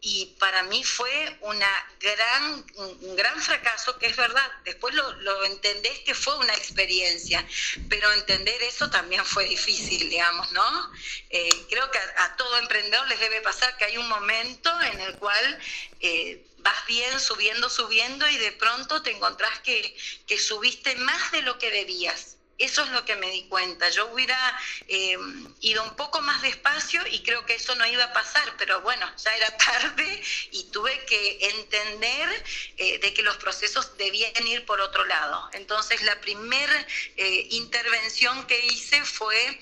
y 0.04 0.26
para 0.40 0.64
mí 0.64 0.84
fue 0.84 1.38
una 1.42 1.70
gran, 2.00 2.66
un 2.76 3.16
gran 3.16 3.40
fracaso, 3.40 4.00
que 4.00 4.08
es 4.08 4.16
verdad, 4.16 4.52
después 4.66 4.96
lo, 4.96 5.12
lo, 5.22 5.46
entendés 5.46 6.00
que 6.00 6.16
fue 6.16 6.36
una 6.38 6.54
experiencia, 6.56 7.48
pero 7.88 8.12
entender 8.14 8.64
eso 8.64 8.90
también 8.90 9.24
fue 9.24 9.46
difícil, 9.46 10.10
digamos, 10.10 10.52
¿no? 10.54 10.92
Eh, 11.30 11.50
creo 11.70 11.92
que 11.92 12.00
a, 12.00 12.36
todo 12.36 12.58
emprendedor 12.58 13.08
les 13.10 13.20
debe 13.20 13.42
pasar 13.42 13.78
que 13.78 13.86
hay 13.86 13.98
un 13.98 14.08
momento 14.08 14.72
en 14.82 15.00
el 15.02 15.16
cual 15.18 15.60
eh, 16.00 16.48
vas 16.58 16.86
bien, 16.88 17.20
subiendo, 17.20 17.70
subiendo 17.70 18.28
y 18.28 18.38
de 18.38 18.54
pronto 18.54 19.04
te 19.04 19.12
encontrás 19.12 19.60
que, 19.60 19.96
que 20.26 20.40
subiste 20.40 20.96
más 20.96 21.32
de 21.32 21.44
lo 21.44 21.60
que 21.60 21.70
debías. 21.70 22.38
Eso 22.62 22.84
es 22.84 22.90
lo 22.92 23.04
que 23.06 23.16
me 23.16 23.30
di 23.32 23.48
cuenta. 23.48 23.90
Yo 23.90 24.06
hubiera 24.08 24.38
eh, 24.88 25.18
ido 25.62 25.84
un 25.84 25.96
poco 25.96 26.22
más 26.22 26.42
despacio 26.42 27.02
y 27.08 27.24
creo 27.24 27.46
que 27.46 27.56
eso 27.56 27.74
no 27.76 27.86
iba 27.88 28.04
a 28.04 28.14
pasar, 28.14 28.56
pero 28.58 28.82
bueno, 28.82 29.06
ya 29.18 29.36
era 29.36 29.58
tarde 29.58 30.22
y 30.52 30.66
tuve 30.66 31.04
que 31.06 31.50
entender 31.50 32.44
eh, 32.78 33.00
de 33.00 33.14
que 33.14 33.24
los 33.24 33.38
procesos 33.38 33.98
debían 33.98 34.48
ir 34.48 34.64
por 34.66 34.80
otro 34.80 35.06
lado. 35.06 35.50
Entonces, 35.54 36.04
la 36.04 36.22
primera 36.22 36.88
eh, 37.18 37.48
intervención 37.50 38.46
que 38.46 38.64
hice 38.68 39.04
fue 39.04 39.60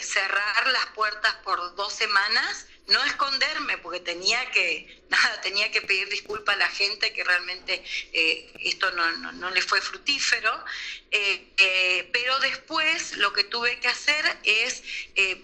cerrar 0.00 0.66
las 0.68 0.86
puertas 0.94 1.34
por 1.44 1.74
dos 1.76 1.92
semanas 1.92 2.66
no 2.88 3.02
esconderme, 3.04 3.78
porque 3.78 4.00
tenía 4.00 4.50
que, 4.50 5.01
nada, 5.12 5.40
tenía 5.42 5.70
que 5.70 5.82
pedir 5.82 6.08
disculpas 6.08 6.56
a 6.56 6.58
la 6.58 6.68
gente 6.68 7.12
que 7.12 7.22
realmente 7.22 7.84
eh, 8.12 8.50
esto 8.60 8.90
no, 8.92 9.32
no, 9.32 9.50
le 9.50 9.60
fue 9.62 9.80
fructífero, 9.80 10.52
eh, 11.10 11.52
eh, 11.58 12.10
pero 12.12 12.38
después 12.40 13.16
lo 13.18 13.32
que 13.32 13.44
tuve 13.44 13.78
que 13.80 13.88
hacer 13.88 14.24
es 14.44 14.82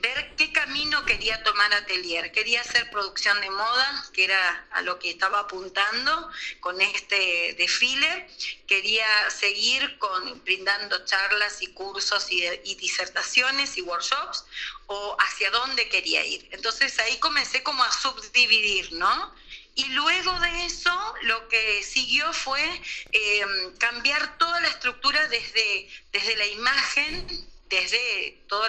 ver 0.00 0.34
qué 0.36 0.50
camino 0.52 1.04
quería 1.04 1.42
tomar 1.42 1.72
Atelier. 1.74 2.32
Quería 2.32 2.62
hacer 2.62 2.90
producción 2.90 3.38
de 3.42 3.50
moda, 3.50 4.04
que 4.14 4.24
era 4.24 4.66
a 4.72 4.80
lo 4.82 4.98
que 4.98 5.10
estaba 5.10 5.40
apuntando 5.40 6.30
con 6.60 6.80
este 6.80 7.54
desfile, 7.58 8.26
quería 8.66 9.08
seguir 9.30 9.98
con, 9.98 10.42
brindando 10.44 11.04
charlas 11.04 11.60
y 11.60 11.68
cursos 11.68 12.32
y, 12.32 12.42
y 12.64 12.74
disertaciones 12.76 13.76
y 13.76 13.82
workshops, 13.82 14.46
o 14.86 15.16
hacia 15.20 15.50
dónde 15.50 15.88
quería 15.88 16.24
ir. 16.24 16.48
Entonces 16.50 16.98
ahí 16.98 17.18
comencé 17.18 17.62
como 17.62 17.82
a 17.84 17.92
subdividir, 17.92 18.92
¿no? 18.92 19.34
Y 19.78 19.84
luego 19.90 20.40
de 20.40 20.64
eso 20.64 21.14
lo 21.22 21.46
que 21.46 21.84
siguió 21.84 22.32
fue 22.32 22.60
em, 23.12 23.76
cambiar 23.76 24.36
toda 24.36 24.60
la 24.60 24.66
estructura 24.66 25.28
desde, 25.28 25.88
desde 26.10 26.34
la 26.36 26.46
imagen 26.46 27.28
desde 27.68 28.44
todo 28.48 28.66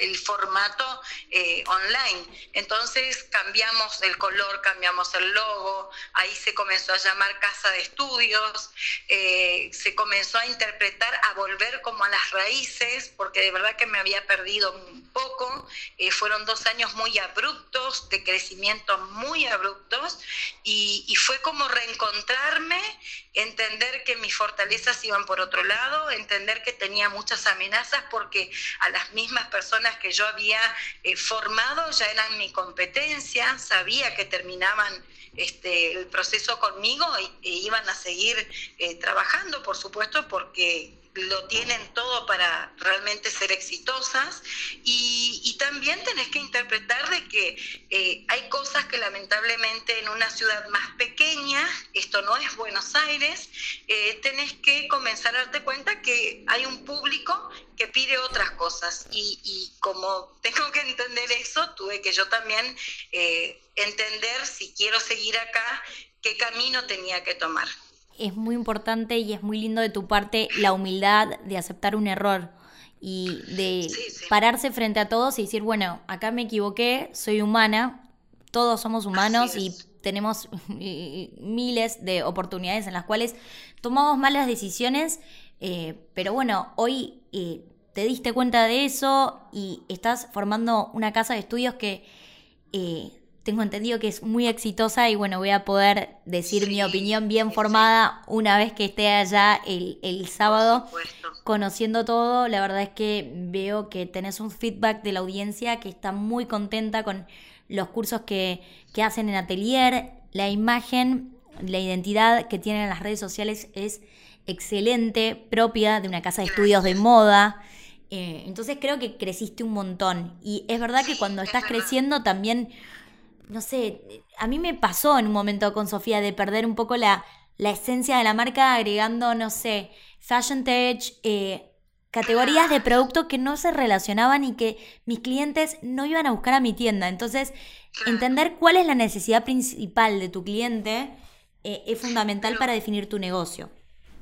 el 0.00 0.18
formato 0.18 1.00
eh, 1.30 1.64
online. 1.66 2.50
Entonces 2.52 3.24
cambiamos 3.24 4.02
el 4.02 4.16
color, 4.18 4.60
cambiamos 4.60 5.14
el 5.14 5.32
logo, 5.32 5.90
ahí 6.12 6.34
se 6.34 6.54
comenzó 6.54 6.92
a 6.92 6.98
llamar 6.98 7.38
casa 7.40 7.70
de 7.70 7.80
estudios, 7.80 8.70
eh, 9.08 9.70
se 9.72 9.94
comenzó 9.94 10.38
a 10.38 10.46
interpretar, 10.46 11.20
a 11.24 11.34
volver 11.34 11.80
como 11.80 12.04
a 12.04 12.08
las 12.08 12.30
raíces, 12.32 13.12
porque 13.16 13.40
de 13.40 13.50
verdad 13.50 13.76
que 13.76 13.86
me 13.86 13.98
había 13.98 14.26
perdido 14.26 14.72
un 14.72 15.10
poco. 15.12 15.66
Eh, 15.96 16.10
fueron 16.10 16.44
dos 16.44 16.66
años 16.66 16.94
muy 16.94 17.18
abruptos, 17.18 18.08
de 18.10 18.22
crecimiento 18.22 18.98
muy 18.98 19.46
abruptos, 19.46 20.18
y, 20.62 21.04
y 21.08 21.14
fue 21.16 21.40
como 21.40 21.66
reencontrarme, 21.68 22.80
entender 23.34 24.04
que 24.04 24.16
mis 24.16 24.34
fortalezas 24.34 25.02
iban 25.04 25.24
por 25.24 25.40
otro 25.40 25.62
lado, 25.64 26.10
entender 26.10 26.62
que 26.62 26.72
tenía 26.72 27.08
muchas 27.08 27.46
amenazas 27.46 28.02
porque 28.18 28.50
a 28.80 28.90
las 28.90 29.12
mismas 29.12 29.46
personas 29.46 29.96
que 29.98 30.10
yo 30.10 30.26
había 30.26 30.60
eh, 31.04 31.14
formado 31.14 31.88
ya 31.92 32.06
eran 32.06 32.36
mi 32.36 32.50
competencia, 32.50 33.56
sabía 33.60 34.12
que 34.16 34.24
terminaban 34.24 34.92
este, 35.36 35.92
el 35.92 36.06
proceso 36.06 36.58
conmigo 36.58 37.06
e, 37.16 37.48
iban 37.48 37.88
a 37.88 37.94
seguir 37.94 38.36
eh, 38.78 38.96
trabajando, 38.96 39.62
por 39.62 39.76
supuesto, 39.76 40.26
porque 40.26 40.98
lo 41.14 41.44
tienen 41.46 41.80
todo 41.94 42.26
para 42.26 42.72
realmente 42.78 43.30
ser 43.30 43.52
exitosas. 43.52 44.42
Y, 44.82 45.56
también 45.58 46.02
tenés 46.04 46.28
que 46.28 46.38
interpretar 46.38 47.10
de 47.10 47.28
que 47.28 47.86
eh, 47.90 48.24
hay 48.28 48.48
cosas 48.48 48.84
que 48.86 48.96
lamentablemente 48.96 49.98
en 49.98 50.08
una 50.08 50.30
ciudad 50.30 50.68
más 50.68 50.88
pequeña, 50.96 51.68
esto 51.94 52.22
no 52.22 52.36
es 52.36 52.54
Buenos 52.54 52.94
Aires, 52.94 53.50
tenés 54.22 54.52
que 54.62 54.86
comenzar 54.86 55.34
a 55.34 55.44
darte 55.44 55.62
cuenta 55.62 56.00
que 56.00 56.44
hay 56.46 56.64
un 56.64 56.84
público 56.84 57.50
otras 58.16 58.52
cosas. 58.52 59.06
Y, 59.12 59.38
y 59.44 59.72
como 59.80 60.32
tengo 60.42 60.70
que 60.72 60.80
entender 60.80 61.30
eso, 61.32 61.68
tuve 61.76 62.00
que 62.00 62.12
yo 62.12 62.26
también 62.28 62.64
eh, 63.12 63.60
entender 63.76 64.46
si 64.46 64.72
quiero 64.72 64.98
seguir 65.00 65.36
acá, 65.38 65.82
qué 66.22 66.36
camino 66.36 66.84
tenía 66.84 67.22
que 67.24 67.34
tomar. 67.34 67.68
Es 68.18 68.34
muy 68.34 68.54
importante 68.54 69.18
y 69.18 69.32
es 69.32 69.42
muy 69.42 69.60
lindo 69.60 69.80
de 69.80 69.90
tu 69.90 70.08
parte 70.08 70.48
la 70.56 70.72
humildad 70.72 71.28
de 71.44 71.56
aceptar 71.56 71.94
un 71.94 72.08
error 72.08 72.50
y 73.00 73.42
de 73.54 73.88
pararse 74.28 74.72
frente 74.72 74.98
a 74.98 75.08
todos 75.08 75.38
y 75.38 75.42
decir, 75.42 75.62
bueno, 75.62 76.00
acá 76.08 76.32
me 76.32 76.42
equivoqué, 76.42 77.10
soy 77.12 77.42
humana, 77.42 78.08
todos 78.50 78.80
somos 78.80 79.06
humanos 79.06 79.56
y 79.56 79.72
tenemos 80.02 80.48
miles 80.68 82.04
de 82.04 82.22
oportunidades 82.22 82.86
en 82.86 82.94
las 82.94 83.04
cuales 83.04 83.34
tomamos 83.80 84.18
malas 84.18 84.46
decisiones, 84.46 85.20
eh, 85.60 85.94
pero 86.14 86.32
bueno, 86.32 86.72
hoy 86.76 87.22
eh, 87.32 87.62
te 87.98 88.04
diste 88.04 88.32
cuenta 88.32 88.68
de 88.68 88.84
eso 88.84 89.40
y 89.50 89.82
estás 89.88 90.28
formando 90.30 90.88
una 90.92 91.12
casa 91.12 91.34
de 91.34 91.40
estudios 91.40 91.74
que 91.74 92.04
eh, 92.72 93.10
tengo 93.42 93.60
entendido 93.60 93.98
que 93.98 94.06
es 94.06 94.22
muy 94.22 94.46
exitosa 94.46 95.10
y 95.10 95.16
bueno, 95.16 95.38
voy 95.38 95.50
a 95.50 95.64
poder 95.64 96.10
decir 96.24 96.68
mi 96.68 96.80
opinión 96.80 97.26
bien 97.26 97.50
formada 97.50 98.22
una 98.28 98.56
vez 98.56 98.72
que 98.72 98.84
esté 98.84 99.08
allá 99.08 99.60
el, 99.66 99.98
el 100.04 100.28
sábado 100.28 100.86
conociendo 101.42 102.04
todo. 102.04 102.46
La 102.46 102.60
verdad 102.60 102.82
es 102.82 102.90
que 102.90 103.32
veo 103.34 103.88
que 103.88 104.06
tenés 104.06 104.38
un 104.38 104.52
feedback 104.52 105.02
de 105.02 105.10
la 105.10 105.18
audiencia 105.18 105.80
que 105.80 105.88
está 105.88 106.12
muy 106.12 106.46
contenta 106.46 107.02
con 107.02 107.26
los 107.66 107.88
cursos 107.88 108.20
que, 108.20 108.62
que 108.94 109.02
hacen 109.02 109.28
en 109.28 109.34
Atelier. 109.34 110.12
La 110.30 110.48
imagen, 110.50 111.34
la 111.60 111.80
identidad 111.80 112.46
que 112.46 112.60
tienen 112.60 112.82
en 112.82 112.90
las 112.90 113.00
redes 113.00 113.18
sociales 113.18 113.66
es 113.72 114.02
excelente, 114.46 115.34
propia 115.50 116.00
de 116.00 116.06
una 116.06 116.22
casa 116.22 116.42
de 116.42 116.46
estudios 116.46 116.84
de 116.84 116.94
moda. 116.94 117.60
Eh, 118.10 118.44
entonces 118.46 118.78
creo 118.80 118.98
que 118.98 119.16
creciste 119.16 119.64
un 119.64 119.72
montón. 119.72 120.38
Y 120.42 120.64
es 120.68 120.80
verdad 120.80 121.04
que 121.04 121.18
cuando 121.18 121.42
estás 121.42 121.64
creciendo 121.64 122.22
también 122.22 122.70
no 123.48 123.60
sé, 123.60 124.02
a 124.36 124.46
mí 124.46 124.58
me 124.58 124.74
pasó 124.74 125.18
en 125.18 125.26
un 125.26 125.32
momento 125.32 125.72
con 125.72 125.88
Sofía 125.88 126.20
de 126.20 126.32
perder 126.32 126.66
un 126.66 126.74
poco 126.74 126.96
la, 126.96 127.24
esencia 127.58 128.18
de 128.18 128.24
la 128.24 128.34
marca 128.34 128.74
agregando, 128.74 129.34
no 129.34 129.50
sé, 129.50 129.90
fashion 130.20 130.64
tech, 130.64 131.02
eh, 131.22 131.72
categorías 132.10 132.70
de 132.70 132.80
producto 132.80 133.26
que 133.26 133.38
no 133.38 133.56
se 133.56 133.72
relacionaban 133.72 134.44
y 134.44 134.54
que 134.54 134.76
mis 135.06 135.20
clientes 135.20 135.78
no 135.82 136.06
iban 136.06 136.26
a 136.26 136.32
buscar 136.32 136.54
a 136.54 136.60
mi 136.60 136.72
tienda. 136.72 137.08
Entonces, 137.08 137.52
entender 138.06 138.56
cuál 138.58 138.76
es 138.76 138.86
la 138.86 138.94
necesidad 138.94 139.44
principal 139.44 140.20
de 140.20 140.28
tu 140.28 140.44
cliente 140.44 141.10
eh, 141.64 141.82
es 141.86 141.98
fundamental 141.98 142.56
para 142.58 142.72
definir 142.72 143.08
tu 143.08 143.18
negocio. 143.18 143.70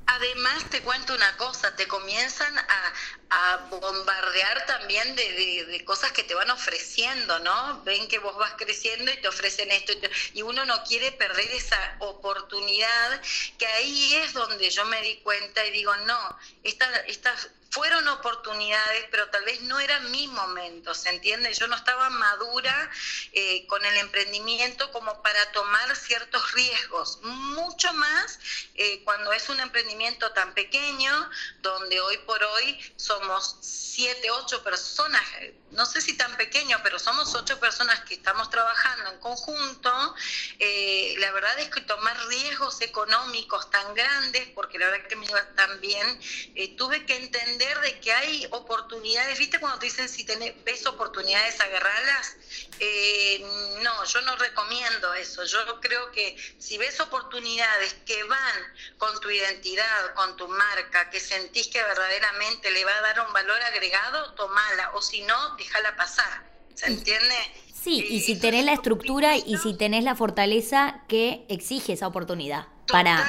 Además, 0.09 0.69
te 0.69 0.81
cuento 0.81 1.13
una 1.13 1.35
cosa, 1.35 1.75
te 1.75 1.85
comienzan 1.87 2.57
a, 2.57 2.93
a 3.29 3.57
bombardear 3.69 4.65
también 4.65 5.15
de, 5.15 5.83
cosas 5.85 6.11
que 6.13 6.23
te 6.23 6.33
van 6.33 6.49
ofreciendo, 6.49 7.39
¿no? 7.39 7.83
Ven 7.83 8.07
que 8.07 8.19
vos 8.19 8.35
vas 8.37 8.53
creciendo 8.57 9.11
y 9.11 9.21
te 9.21 9.27
ofrecen 9.27 9.69
esto 9.69 9.93
y, 10.33 10.41
uno 10.41 10.63
no 10.65 10.81
quiere 10.85 11.11
perder 11.11 11.51
esa 11.51 11.77
oportunidad, 11.99 13.21
que 13.57 13.67
ahí 13.67 14.15
es 14.15 14.33
donde 14.33 14.69
yo 14.69 14.85
me 14.85 15.01
di 15.01 15.17
cuenta 15.17 15.65
y 15.65 15.71
digo, 15.71 15.95
no, 15.97 16.39
estas 16.63 17.49
fueron 17.69 18.07
oportunidades, 18.07 19.05
pero 19.11 19.29
tal 19.29 19.43
vez 19.45 19.61
no 19.61 19.79
eran 19.79 20.09
mis 20.11 20.29
momentos, 20.29 20.97
¿se 20.97 21.09
entiende? 21.09 21.53
Yo 21.53 21.67
no 21.67 21.75
estaba 21.75 22.09
madura 22.09 22.89
eh, 23.33 23.65
con 23.67 23.83
el 23.85 23.97
emprendimiento 23.97 24.91
como 24.91 25.21
para 25.21 25.51
tomar 25.51 25.95
ciertos 25.95 26.51
riesgos, 26.53 27.19
mucho 27.21 27.91
más 27.93 28.39
eh, 28.75 29.01
cuando 29.03 29.31
es 29.33 29.49
un 29.49 29.59
emprendimiento 29.59 30.31
tan 30.31 30.53
pequeño, 30.53 31.29
donde 31.61 31.99
hoy 31.99 32.17
por 32.19 32.43
hoy 32.43 32.79
somos 32.95 33.57
siete, 33.61 34.31
ocho 34.31 34.63
personas, 34.63 35.23
no 35.71 35.85
sé 35.85 36.01
si 36.01 36.15
tan 36.15 36.35
pequeño, 36.37 36.79
pero 36.83 36.97
somos 36.99 37.33
ocho 37.35 37.59
personas 37.59 37.99
que 38.01 38.15
estamos 38.15 38.49
trabajando 38.49 39.11
en 39.11 39.19
conjunto. 39.19 40.15
Eh, 40.59 41.15
la 41.19 41.31
verdad 41.31 41.59
es 41.59 41.69
que 41.69 41.81
tomar 41.81 42.17
riesgos 42.27 42.81
económicos 42.81 43.69
tan 43.69 43.93
grandes, 43.93 44.47
porque 44.55 44.79
la 44.79 44.89
verdad 44.89 45.07
que 45.07 45.15
me 45.15 45.25
iba 45.25 45.43
tan 45.55 45.79
bien, 45.81 46.19
tuve 46.77 47.05
que 47.05 47.17
entender 47.17 47.79
de 47.81 47.99
que 47.99 48.13
hay 48.13 48.47
oportunidades, 48.51 49.37
¿viste 49.37 49.59
cuando 49.59 49.79
te 49.79 49.87
dicen 49.87 50.07
si 50.07 50.23
tenés, 50.23 50.53
ves 50.63 50.85
oportunidades, 50.85 51.59
agarrarlas? 51.59 52.35
Eh, 52.79 53.39
no, 53.81 54.03
yo 54.05 54.21
no 54.21 54.35
recomiendo 54.35 55.13
eso. 55.15 55.43
Yo 55.43 55.79
creo 55.81 56.11
que 56.11 56.35
si 56.57 56.77
ves 56.77 56.99
oportunidades 56.99 57.95
que 58.05 58.23
van 58.23 58.73
con 58.97 59.19
tu 59.19 59.29
identidad, 59.29 60.13
con 60.13 60.35
tu 60.37 60.47
marca, 60.47 61.09
que 61.09 61.19
sentís 61.19 61.67
que 61.67 61.81
verdaderamente 61.81 62.71
le 62.71 62.85
va 62.85 62.95
a 62.95 63.01
dar 63.01 63.19
un 63.21 63.33
valor 63.33 63.61
agregado, 63.63 64.33
tomala, 64.35 64.91
o 64.93 65.01
si 65.01 65.21
no, 65.21 65.56
déjala 65.57 65.95
pasar. 65.95 66.47
¿Se 66.73 66.87
entiende? 66.87 67.35
Sí, 67.73 68.05
y 68.09 68.21
si 68.21 68.39
tenés 68.39 68.65
la 68.65 68.73
estructura 68.73 69.37
y 69.37 69.57
si 69.57 69.75
tenés 69.75 70.03
la 70.03 70.15
fortaleza 70.15 71.03
que 71.07 71.45
exige 71.49 71.93
esa 71.93 72.07
oportunidad. 72.07 72.67
Para... 72.87 73.25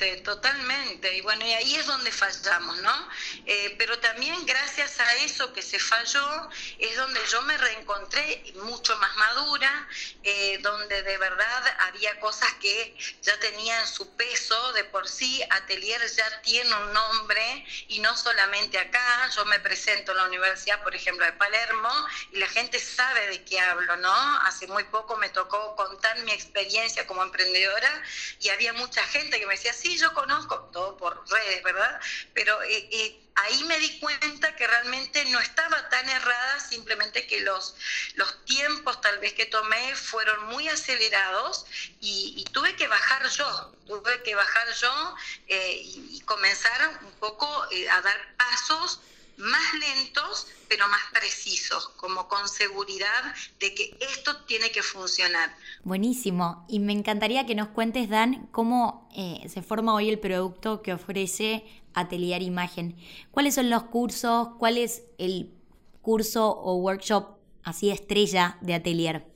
Totalmente, 0.00 0.22
totalmente. 0.22 1.14
Y 1.14 1.20
bueno, 1.20 1.46
y 1.46 1.52
ahí 1.52 1.74
es 1.74 1.86
donde 1.86 2.10
fallamos, 2.10 2.78
¿no? 2.78 3.08
Eh, 3.44 3.74
pero 3.78 3.98
también 3.98 4.46
gracias 4.46 4.98
a 4.98 5.14
eso 5.16 5.52
que 5.52 5.60
se 5.60 5.78
falló, 5.78 6.48
es 6.78 6.96
donde 6.96 7.20
yo 7.30 7.42
me 7.42 7.56
reencontré 7.58 8.42
mucho 8.54 8.96
más 8.96 9.14
madura, 9.16 9.88
eh, 10.22 10.58
donde 10.62 11.02
de 11.02 11.18
verdad 11.18 11.76
había 11.80 12.18
cosas 12.18 12.50
que 12.54 12.96
ya 13.20 13.38
tenían 13.40 13.86
su 13.86 14.16
peso 14.16 14.72
de 14.72 14.84
por 14.84 15.06
sí. 15.06 15.42
Atelier 15.50 16.00
ya 16.16 16.40
tiene 16.42 16.74
un 16.74 16.92
nombre 16.94 17.66
y 17.88 17.98
no 17.98 18.16
solamente 18.16 18.78
acá. 18.78 19.28
Yo 19.36 19.44
me 19.44 19.60
presento 19.60 20.12
en 20.12 20.18
la 20.18 20.24
Universidad, 20.24 20.82
por 20.82 20.94
ejemplo, 20.94 21.26
de 21.26 21.32
Palermo 21.32 21.90
y 22.32 22.38
la 22.38 22.48
gente 22.48 22.78
sabe 22.78 23.26
de 23.26 23.44
qué 23.44 23.60
hablo, 23.60 23.96
¿no? 23.98 24.14
Hace 24.46 24.66
muy 24.66 24.84
poco 24.84 25.16
me 25.18 25.28
tocó 25.28 25.76
contar 25.76 26.18
mi 26.20 26.32
experiencia 26.32 27.06
como 27.06 27.22
emprendedora 27.22 28.02
y 28.38 28.48
había 28.48 28.72
mucha 28.72 29.02
gente 29.04 29.38
que 29.38 29.46
me 29.46 29.54
decía, 29.54 29.74
sí, 29.74 29.89
yo 29.96 30.12
conozco, 30.12 30.68
todo 30.72 30.96
por 30.96 31.28
redes, 31.28 31.62
¿verdad? 31.62 32.00
Pero 32.34 32.62
eh, 32.62 32.88
eh, 32.90 33.20
ahí 33.34 33.64
me 33.64 33.78
di 33.78 33.98
cuenta 33.98 34.54
que 34.56 34.66
realmente 34.66 35.24
no 35.26 35.38
estaba 35.40 35.88
tan 35.88 36.08
errada, 36.08 36.60
simplemente 36.60 37.26
que 37.26 37.40
los, 37.40 37.74
los 38.14 38.44
tiempos 38.44 39.00
tal 39.00 39.18
vez 39.18 39.32
que 39.34 39.46
tomé 39.46 39.94
fueron 39.96 40.46
muy 40.46 40.68
acelerados 40.68 41.66
y, 42.00 42.44
tuve 42.52 42.74
que 42.76 42.88
bajar 42.88 43.28
yo, 43.28 43.72
tuve 43.86 44.22
que 44.22 44.34
bajar 44.34 44.72
yo 44.74 45.14
eh, 45.46 45.80
y, 45.82 46.16
y, 46.16 46.20
comenzar 46.22 46.98
un 47.02 47.12
poco 47.12 47.46
a 47.90 48.00
dar 48.02 48.36
pasos 48.36 49.00
más 49.40 49.74
lentos, 49.74 50.46
pero 50.68 50.86
más 50.88 51.00
precisos, 51.12 51.88
como 51.96 52.28
con 52.28 52.48
seguridad 52.48 53.34
de 53.58 53.74
que 53.74 53.96
esto 54.00 54.44
tiene 54.44 54.70
que 54.70 54.82
funcionar. 54.82 55.54
Buenísimo. 55.82 56.64
Y 56.68 56.78
me 56.78 56.92
encantaría 56.92 57.46
que 57.46 57.54
nos 57.54 57.68
cuentes, 57.68 58.08
Dan, 58.08 58.48
cómo 58.52 59.08
eh, 59.16 59.48
se 59.48 59.62
forma 59.62 59.94
hoy 59.94 60.08
el 60.08 60.18
producto 60.18 60.82
que 60.82 60.92
ofrece 60.92 61.64
Atelier 61.94 62.42
Imagen. 62.42 62.96
¿Cuáles 63.30 63.54
son 63.54 63.70
los 63.70 63.84
cursos? 63.84 64.48
¿Cuál 64.58 64.78
es 64.78 65.02
el 65.18 65.52
curso 66.02 66.50
o 66.50 66.76
workshop 66.76 67.36
así 67.64 67.90
estrella 67.90 68.58
de 68.60 68.74
Atelier? 68.74 69.26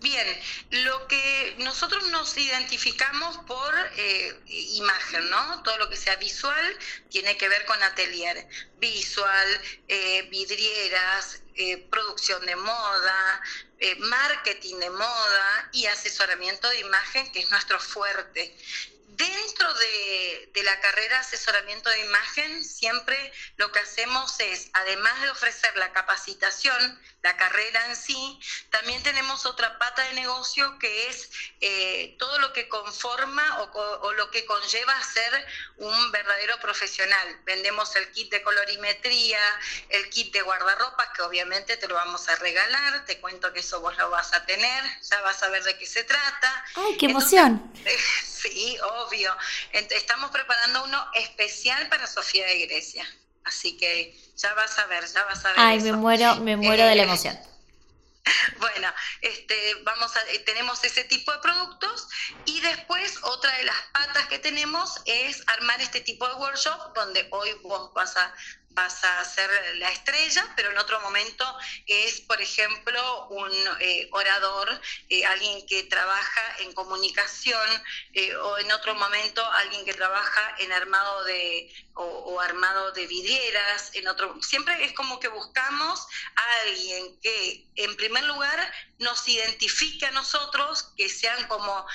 Bien, 0.00 0.42
lo 0.70 1.08
que 1.08 1.54
nosotros 1.58 2.06
nos 2.08 2.36
identificamos 2.36 3.38
por 3.46 3.74
eh, 3.96 4.40
imagen, 4.74 5.30
¿no? 5.30 5.62
Todo 5.62 5.78
lo 5.78 5.88
que 5.88 5.96
sea 5.96 6.16
visual 6.16 6.78
tiene 7.10 7.36
que 7.38 7.48
ver 7.48 7.64
con 7.64 7.82
atelier. 7.82 8.46
Visual, 8.78 9.60
eh, 9.88 10.28
vidrieras, 10.30 11.40
eh, 11.54 11.78
producción 11.90 12.44
de 12.44 12.56
moda, 12.56 13.42
marketing 13.98 14.76
de 14.76 14.90
moda 14.90 15.70
y 15.72 15.86
asesoramiento 15.86 16.68
de 16.68 16.80
imagen, 16.80 17.32
que 17.32 17.40
es 17.40 17.50
nuestro 17.50 17.80
fuerte. 17.80 18.54
Dentro 19.16 19.72
de, 19.72 20.62
la 20.62 20.78
carrera 20.80 21.20
asesoramiento 21.20 21.88
de 21.88 22.00
imagen, 22.00 22.62
siempre 22.62 23.32
lo 23.56 23.72
que 23.72 23.78
hacemos 23.78 24.38
es, 24.40 24.68
además 24.74 25.22
de 25.22 25.30
ofrecer 25.30 25.74
la 25.76 25.92
capacitación, 25.92 27.00
la 27.22 27.36
carrera 27.36 27.86
en 27.86 27.96
sí, 27.96 28.38
también 28.70 29.02
tenemos 29.02 29.46
otra 29.46 29.78
pata 29.78 30.02
de 30.04 30.12
negocio 30.12 30.78
que 30.78 31.08
es 31.08 31.30
eh, 31.60 32.14
todo 32.20 32.38
lo 32.38 32.52
que 32.52 32.68
conforma 32.68 33.62
o, 33.72 34.12
lo 34.12 34.30
que 34.30 34.46
conlleva 34.46 34.96
a 34.96 35.02
ser 35.02 35.46
un 35.78 36.12
verdadero 36.12 36.58
profesional. 36.60 37.40
Vendemos 37.44 37.96
el 37.96 38.10
kit 38.12 38.30
de 38.30 38.42
colorimetría, 38.42 39.40
el 39.88 40.08
kit 40.10 40.32
de 40.32 40.42
guardarropa, 40.42 41.12
que 41.14 41.22
obviamente 41.22 41.76
te 41.76 41.88
lo 41.88 41.96
vamos 41.96 42.28
a 42.28 42.36
regalar, 42.36 43.04
te 43.06 43.18
cuento 43.20 43.52
que 43.52 43.60
eso 43.60 43.80
vos 43.80 43.96
lo 43.96 44.08
vas 44.10 44.32
a 44.32 44.46
tener, 44.46 44.84
ya 45.02 45.20
vas 45.22 45.42
a 45.42 45.48
ver 45.48 45.64
de 45.64 45.76
qué 45.78 45.86
se 45.86 46.04
trata. 46.04 46.64
¡Ay, 46.76 46.96
qué 46.96 47.06
emoción! 47.06 47.72
sí, 48.24 48.78
obvio. 48.80 49.36
Estamos 49.72 50.30
preparando 50.30 50.84
uno 50.84 51.10
especial 51.14 51.88
para 51.88 52.06
Sofía 52.06 52.46
de 52.46 52.66
Grecia. 52.66 53.06
Así 53.46 53.76
que 53.76 54.12
ya 54.36 54.52
vas 54.54 54.76
a 54.78 54.86
ver, 54.86 55.06
ya 55.06 55.24
vas 55.24 55.44
a 55.44 55.48
ver. 55.48 55.56
Ay, 55.58 55.80
me 55.80 55.92
muero, 55.92 56.36
me 56.36 56.56
muero 56.56 56.84
de 56.84 56.96
la 56.96 57.02
eh, 57.02 57.06
emoción. 57.06 57.38
Bueno, 58.58 58.92
este, 59.20 59.74
vamos 59.84 60.16
a, 60.16 60.20
eh, 60.32 60.40
tenemos 60.40 60.82
ese 60.82 61.04
tipo 61.04 61.32
de 61.32 61.38
productos 61.38 62.08
y 62.44 62.60
después 62.60 63.20
otra 63.22 63.56
de 63.56 63.64
las 63.64 63.76
patas 63.92 64.26
que 64.26 64.40
tenemos 64.40 65.00
es 65.04 65.44
armar 65.46 65.80
este 65.80 66.00
tipo 66.00 66.26
de 66.26 66.34
workshop 66.34 66.92
donde 66.96 67.28
hoy 67.30 67.52
vos 67.62 67.94
vas 67.94 68.16
a 68.16 68.34
vas 68.76 69.02
a 69.04 69.24
ser 69.24 69.50
la 69.76 69.90
estrella, 69.90 70.52
pero 70.54 70.70
en 70.70 70.76
otro 70.76 71.00
momento 71.00 71.44
es, 71.86 72.20
por 72.20 72.40
ejemplo, 72.40 73.26
un 73.28 73.50
eh, 73.80 74.06
orador, 74.12 74.68
eh, 75.08 75.24
alguien 75.24 75.66
que 75.66 75.84
trabaja 75.84 76.56
en 76.58 76.74
comunicación, 76.74 77.68
eh, 78.12 78.36
o 78.36 78.58
en 78.58 78.70
otro 78.70 78.94
momento 78.94 79.44
alguien 79.52 79.84
que 79.86 79.94
trabaja 79.94 80.56
en 80.58 80.72
armado 80.72 81.24
de 81.24 81.72
o, 81.98 82.38
armado 82.42 82.92
de 82.92 83.06
vidrieras, 83.06 83.90
en 83.94 84.06
otro, 84.06 84.36
siempre 84.42 84.84
es 84.84 84.92
como 84.92 85.18
que 85.18 85.28
buscamos 85.28 86.06
a 86.36 86.60
alguien 86.66 87.18
que 87.22 87.66
en 87.76 87.96
primer 87.96 88.24
lugar 88.24 88.70
nos 88.98 89.26
identifique 89.26 90.04
a 90.04 90.10
nosotros, 90.10 90.92
que 90.94 91.08
sean 91.08 91.48
como 91.48 91.86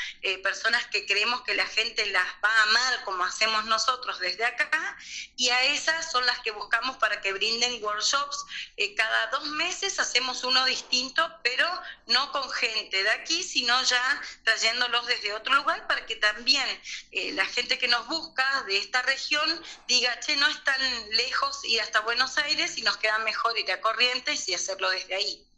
personas 0.41 0.87
que 0.87 1.05
creemos 1.05 1.43
que 1.43 1.53
la 1.53 1.67
gente 1.67 2.03
las 2.07 2.25
va 2.43 2.49
a 2.49 2.63
amar 2.63 3.03
como 3.03 3.23
hacemos 3.23 3.65
nosotros 3.65 4.17
desde 4.17 4.43
acá, 4.43 4.97
y 5.35 5.49
a 5.49 5.65
esas 5.65 6.11
son 6.11 6.25
las 6.25 6.39
que 6.39 6.49
buscamos 6.49 6.70
para 6.99 7.19
que 7.21 7.33
brinden 7.33 7.83
workshops. 7.83 8.45
Eh, 8.77 8.95
cada 8.95 9.27
dos 9.27 9.45
meses 9.45 9.99
hacemos 9.99 10.43
uno 10.43 10.63
distinto, 10.65 11.21
pero 11.43 11.67
no 12.07 12.31
con 12.31 12.49
gente 12.51 13.03
de 13.03 13.09
aquí, 13.09 13.43
sino 13.43 13.81
ya 13.83 14.21
trayéndolos 14.43 15.05
desde 15.07 15.33
otro 15.33 15.53
lugar 15.55 15.85
para 15.87 16.05
que 16.05 16.15
también 16.15 16.67
eh, 17.11 17.33
la 17.33 17.45
gente 17.45 17.77
que 17.77 17.87
nos 17.87 18.07
busca 18.07 18.63
de 18.63 18.77
esta 18.77 19.01
región 19.01 19.63
diga, 19.87 20.19
che, 20.19 20.35
no 20.37 20.47
es 20.47 20.63
tan 20.63 21.09
lejos 21.11 21.59
ir 21.65 21.81
hasta 21.81 21.99
Buenos 22.01 22.37
Aires 22.37 22.77
y 22.77 22.81
nos 22.83 22.97
queda 22.97 23.19
mejor 23.19 23.57
ir 23.57 23.71
a 23.71 23.81
Corrientes 23.81 24.47
y 24.47 24.53
hacerlo 24.53 24.89
desde 24.89 25.15
ahí. 25.15 25.50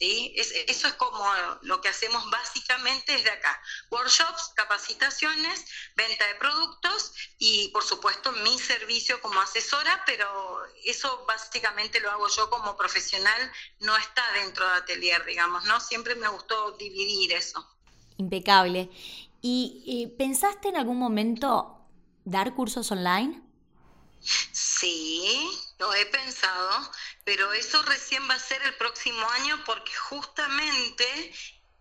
¿Sí? 0.00 0.32
eso 0.34 0.88
es 0.88 0.94
como 0.94 1.22
lo 1.62 1.80
que 1.80 1.88
hacemos 1.88 2.28
básicamente 2.30 3.12
desde 3.12 3.30
acá. 3.30 3.60
Workshops, 3.90 4.52
capacitaciones, 4.56 5.66
venta 5.94 6.26
de 6.26 6.34
productos 6.36 7.12
y 7.38 7.68
por 7.68 7.84
supuesto 7.84 8.32
mi 8.32 8.58
servicio 8.58 9.20
como 9.20 9.40
asesora, 9.40 10.02
pero 10.06 10.26
eso 10.84 11.24
básicamente 11.28 12.00
lo 12.00 12.10
hago 12.10 12.28
yo 12.28 12.48
como 12.48 12.76
profesional, 12.76 13.52
no 13.80 13.96
está 13.96 14.22
dentro 14.32 14.66
de 14.66 14.76
atelier, 14.76 15.24
digamos, 15.26 15.64
¿no? 15.64 15.78
Siempre 15.80 16.14
me 16.14 16.28
gustó 16.28 16.72
dividir 16.72 17.34
eso. 17.34 17.64
Impecable. 18.16 18.90
¿Y 19.42 20.12
pensaste 20.18 20.68
en 20.68 20.76
algún 20.76 20.98
momento 20.98 21.78
dar 22.24 22.54
cursos 22.54 22.90
online? 22.90 23.49
He 25.94 26.06
pensado, 26.06 26.92
pero 27.24 27.52
eso 27.52 27.82
recién 27.82 28.28
va 28.28 28.34
a 28.34 28.38
ser 28.38 28.62
el 28.62 28.74
próximo 28.76 29.28
año 29.30 29.62
porque 29.64 29.94
justamente 29.94 31.34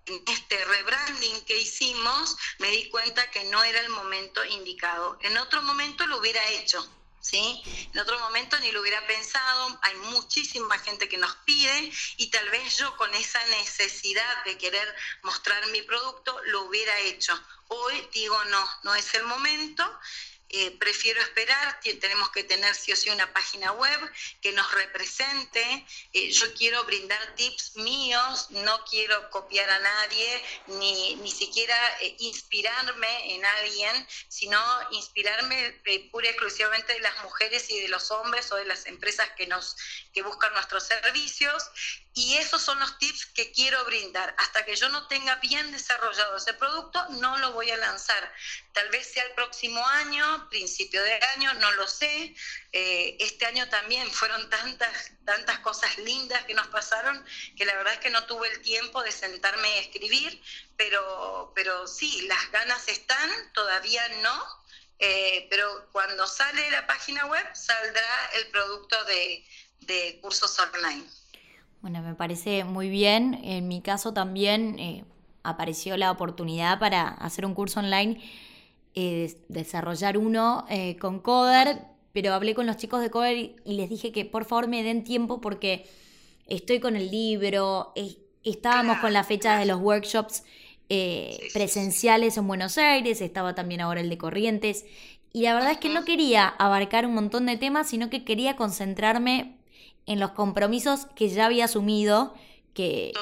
en 0.06 0.24
este 0.28 0.66
rebranding 0.66 1.46
que 1.46 1.58
hicimos 1.58 2.36
me 2.58 2.70
di 2.72 2.90
cuenta 2.90 3.30
que 3.30 3.44
no 3.46 3.64
era 3.64 3.80
el 3.82 3.90
momento 3.90 4.44
indicado. 4.46 5.18
En 5.22 5.38
otro 5.38 5.62
momento 5.62 6.08
lo 6.08 6.18
hubiera 6.18 6.46
hecho, 6.50 6.84
¿sí? 7.22 7.62
En 7.94 8.00
otro 8.00 8.20
momento 8.20 8.60
ni 8.60 8.72
lo 8.72 8.82
hubiera 8.82 9.06
pensado, 9.06 9.80
hay 9.84 9.96
muchísima 9.96 10.80
gente 10.80 11.08
que 11.08 11.18
nos 11.18 11.36
pide 11.46 11.92
y 12.18 12.30
tal 12.32 12.50
vez 12.50 12.78
yo 12.78 12.96
con 12.98 13.14
esa 13.14 13.46
necesidad 13.48 14.44
de 14.46 14.58
querer 14.58 14.96
mostrar 15.24 15.66
mi 15.68 15.82
producto 15.84 16.40
lo 16.46 16.64
hubiera 16.64 16.98
hecho. 17.00 17.40
Hoy 17.68 18.08
digo 18.12 18.44
no, 18.46 18.70
no 18.84 18.96
es 18.96 19.14
el 19.14 19.24
momento 19.26 20.00
eh, 20.52 20.72
prefiero 20.80 21.22
esperar, 21.22 21.80
tenemos 22.02 22.32
que 22.32 22.44
tener 22.44 22.74
sí 22.74 22.92
o 22.92 22.96
sí 22.96 23.10
una 23.10 23.32
página 23.34 23.72
web 23.74 24.00
que 24.42 24.52
nos 24.52 24.72
represente, 24.74 25.86
eh, 26.14 26.32
yo 26.32 26.52
quiero 26.56 26.84
brindar 26.86 27.36
tips 27.36 27.76
míos, 27.76 28.48
no 28.50 28.84
quiero 28.86 29.30
copiar 29.30 29.70
a 29.70 29.80
nadie, 29.80 30.44
ni, 30.68 31.16
ni 31.18 31.32
siquiera 31.32 31.76
eh, 32.02 32.16
inspirarme 32.20 33.36
en 33.36 33.46
alguien, 33.46 34.08
sino 34.28 34.60
inspirarme 34.92 35.82
pura 36.12 36.28
y 36.28 36.30
exclusivamente 36.30 36.94
de 36.94 37.00
las 37.02 37.24
mujeres 37.24 37.70
y 37.70 37.82
de 37.82 37.88
los 37.88 38.10
hombres 38.10 38.52
o 38.52 38.56
de 38.56 38.66
las 38.66 38.88
empresas 38.88 39.30
que, 39.38 39.46
nos, 39.46 39.76
que 40.14 40.24
buscan 40.24 40.52
nuestros 40.54 40.84
servicios 40.84 41.64
y 42.20 42.36
esos 42.36 42.62
son 42.62 42.78
los 42.82 42.98
tips 42.98 43.28
que 43.28 43.50
quiero 43.54 43.86
brindar. 43.86 44.36
Hasta 44.40 44.66
que 44.66 44.76
yo 44.76 44.90
no 44.90 45.08
tenga 45.08 45.36
bien 45.36 45.72
desarrollado 45.72 46.36
ese 46.36 46.54
producto, 46.54 47.02
no 47.12 47.38
lo 47.38 47.54
voy 47.54 47.72
a 47.72 47.78
lanzar. 47.78 48.34
Tal 48.74 48.90
vez 48.90 49.10
sea 49.14 49.24
el 49.24 49.32
próximo 49.32 49.88
año, 49.88 50.50
principio 50.50 51.02
de 51.02 51.14
año, 51.36 51.54
no 51.54 51.72
lo 51.72 51.88
sé. 51.88 52.36
Eh, 52.74 53.16
este 53.22 53.46
año 53.46 53.70
también 53.70 54.12
fueron 54.12 54.50
tantas, 54.50 55.12
tantas 55.24 55.60
cosas 55.60 55.98
lindas 56.00 56.44
que 56.44 56.54
nos 56.54 56.68
pasaron 56.68 57.26
que 57.56 57.64
la 57.64 57.76
verdad 57.76 57.94
es 57.94 58.00
que 58.02 58.10
no 58.10 58.26
tuve 58.26 58.50
el 58.50 58.62
tiempo 58.64 59.02
de 59.02 59.14
sentarme 59.14 59.70
a 59.70 59.80
escribir, 59.80 60.42
pero, 60.76 61.54
pero 61.56 61.88
sí, 61.88 62.24
las 62.24 62.52
ganas 62.52 62.86
están, 62.90 63.54
todavía 63.54 64.06
no. 64.22 64.46
Eh, 65.00 65.48
pero 65.50 65.88
cuando 65.94 66.28
sale 66.28 66.70
la 66.72 66.86
página 66.86 67.28
web 67.28 67.56
saldrá 67.56 68.30
el 68.34 68.48
producto 68.48 69.02
de, 69.06 69.48
de 69.80 70.20
cursos 70.22 70.60
online. 70.60 71.10
Bueno, 71.82 72.02
me 72.02 72.14
parece 72.14 72.66
muy 72.66 72.90
bien. 72.90 73.40
En 73.44 73.68
mi 73.68 73.82
caso 73.82 74.14
también 74.14 74.78
eh, 74.80 75.06
apareció 75.44 75.96
la 75.96 76.12
oportunidad 76.12 76.78
para 76.80 77.08
hacer 77.08 77.46
un 77.46 77.54
curso 77.54 77.80
online, 77.80 78.20
eh, 78.96 79.34
desarrollar 79.48 80.18
uno 80.18 80.66
eh, 80.70 80.98
con 80.98 81.20
Coder, 81.20 81.80
pero 82.12 82.34
hablé 82.34 82.54
con 82.54 82.66
los 82.66 82.76
chicos 82.76 83.02
de 83.02 83.10
Coder 83.10 83.38
y, 83.38 83.56
les 83.64 83.90
dije 83.90 84.12
que 84.12 84.26
por 84.26 84.44
favor 84.44 84.68
me 84.68 84.84
den 84.84 85.04
tiempo 85.06 85.40
porque 85.40 85.86
estoy 86.48 86.82
con 86.82 86.98
el 86.98 87.12
libro, 87.12 87.94
estábamos 88.44 88.98
con 88.98 89.14
la 89.14 89.24
fecha 89.24 89.58
de 89.58 89.66
los 89.66 89.80
workshops 89.80 90.44
presenciales 91.54 92.36
en 92.38 92.48
Buenos 92.48 92.80
Aires, 92.80 93.22
estaba 93.22 93.54
también 93.54 93.80
ahora 93.80 94.02
el 94.02 94.10
de 94.10 94.18
Corrientes. 94.18 94.86
Y 95.32 95.44
la 95.44 95.54
verdad 95.54 95.74
es 95.74 95.78
que 95.78 95.90
no 95.90 96.04
quería 96.04 96.48
abarcar 96.48 97.06
un 97.06 97.14
montón 97.14 97.46
de 97.46 97.58
temas, 97.58 97.88
sino 97.88 98.10
que 98.10 98.26
quería 98.26 98.56
concentrarme 98.56 99.59
en 100.10 100.20
los 100.20 100.32
compromisos 100.32 101.06
que 101.16 101.30
ya 101.30 101.46
había 101.46 101.66
asumido, 101.66 102.34
que 102.74 103.14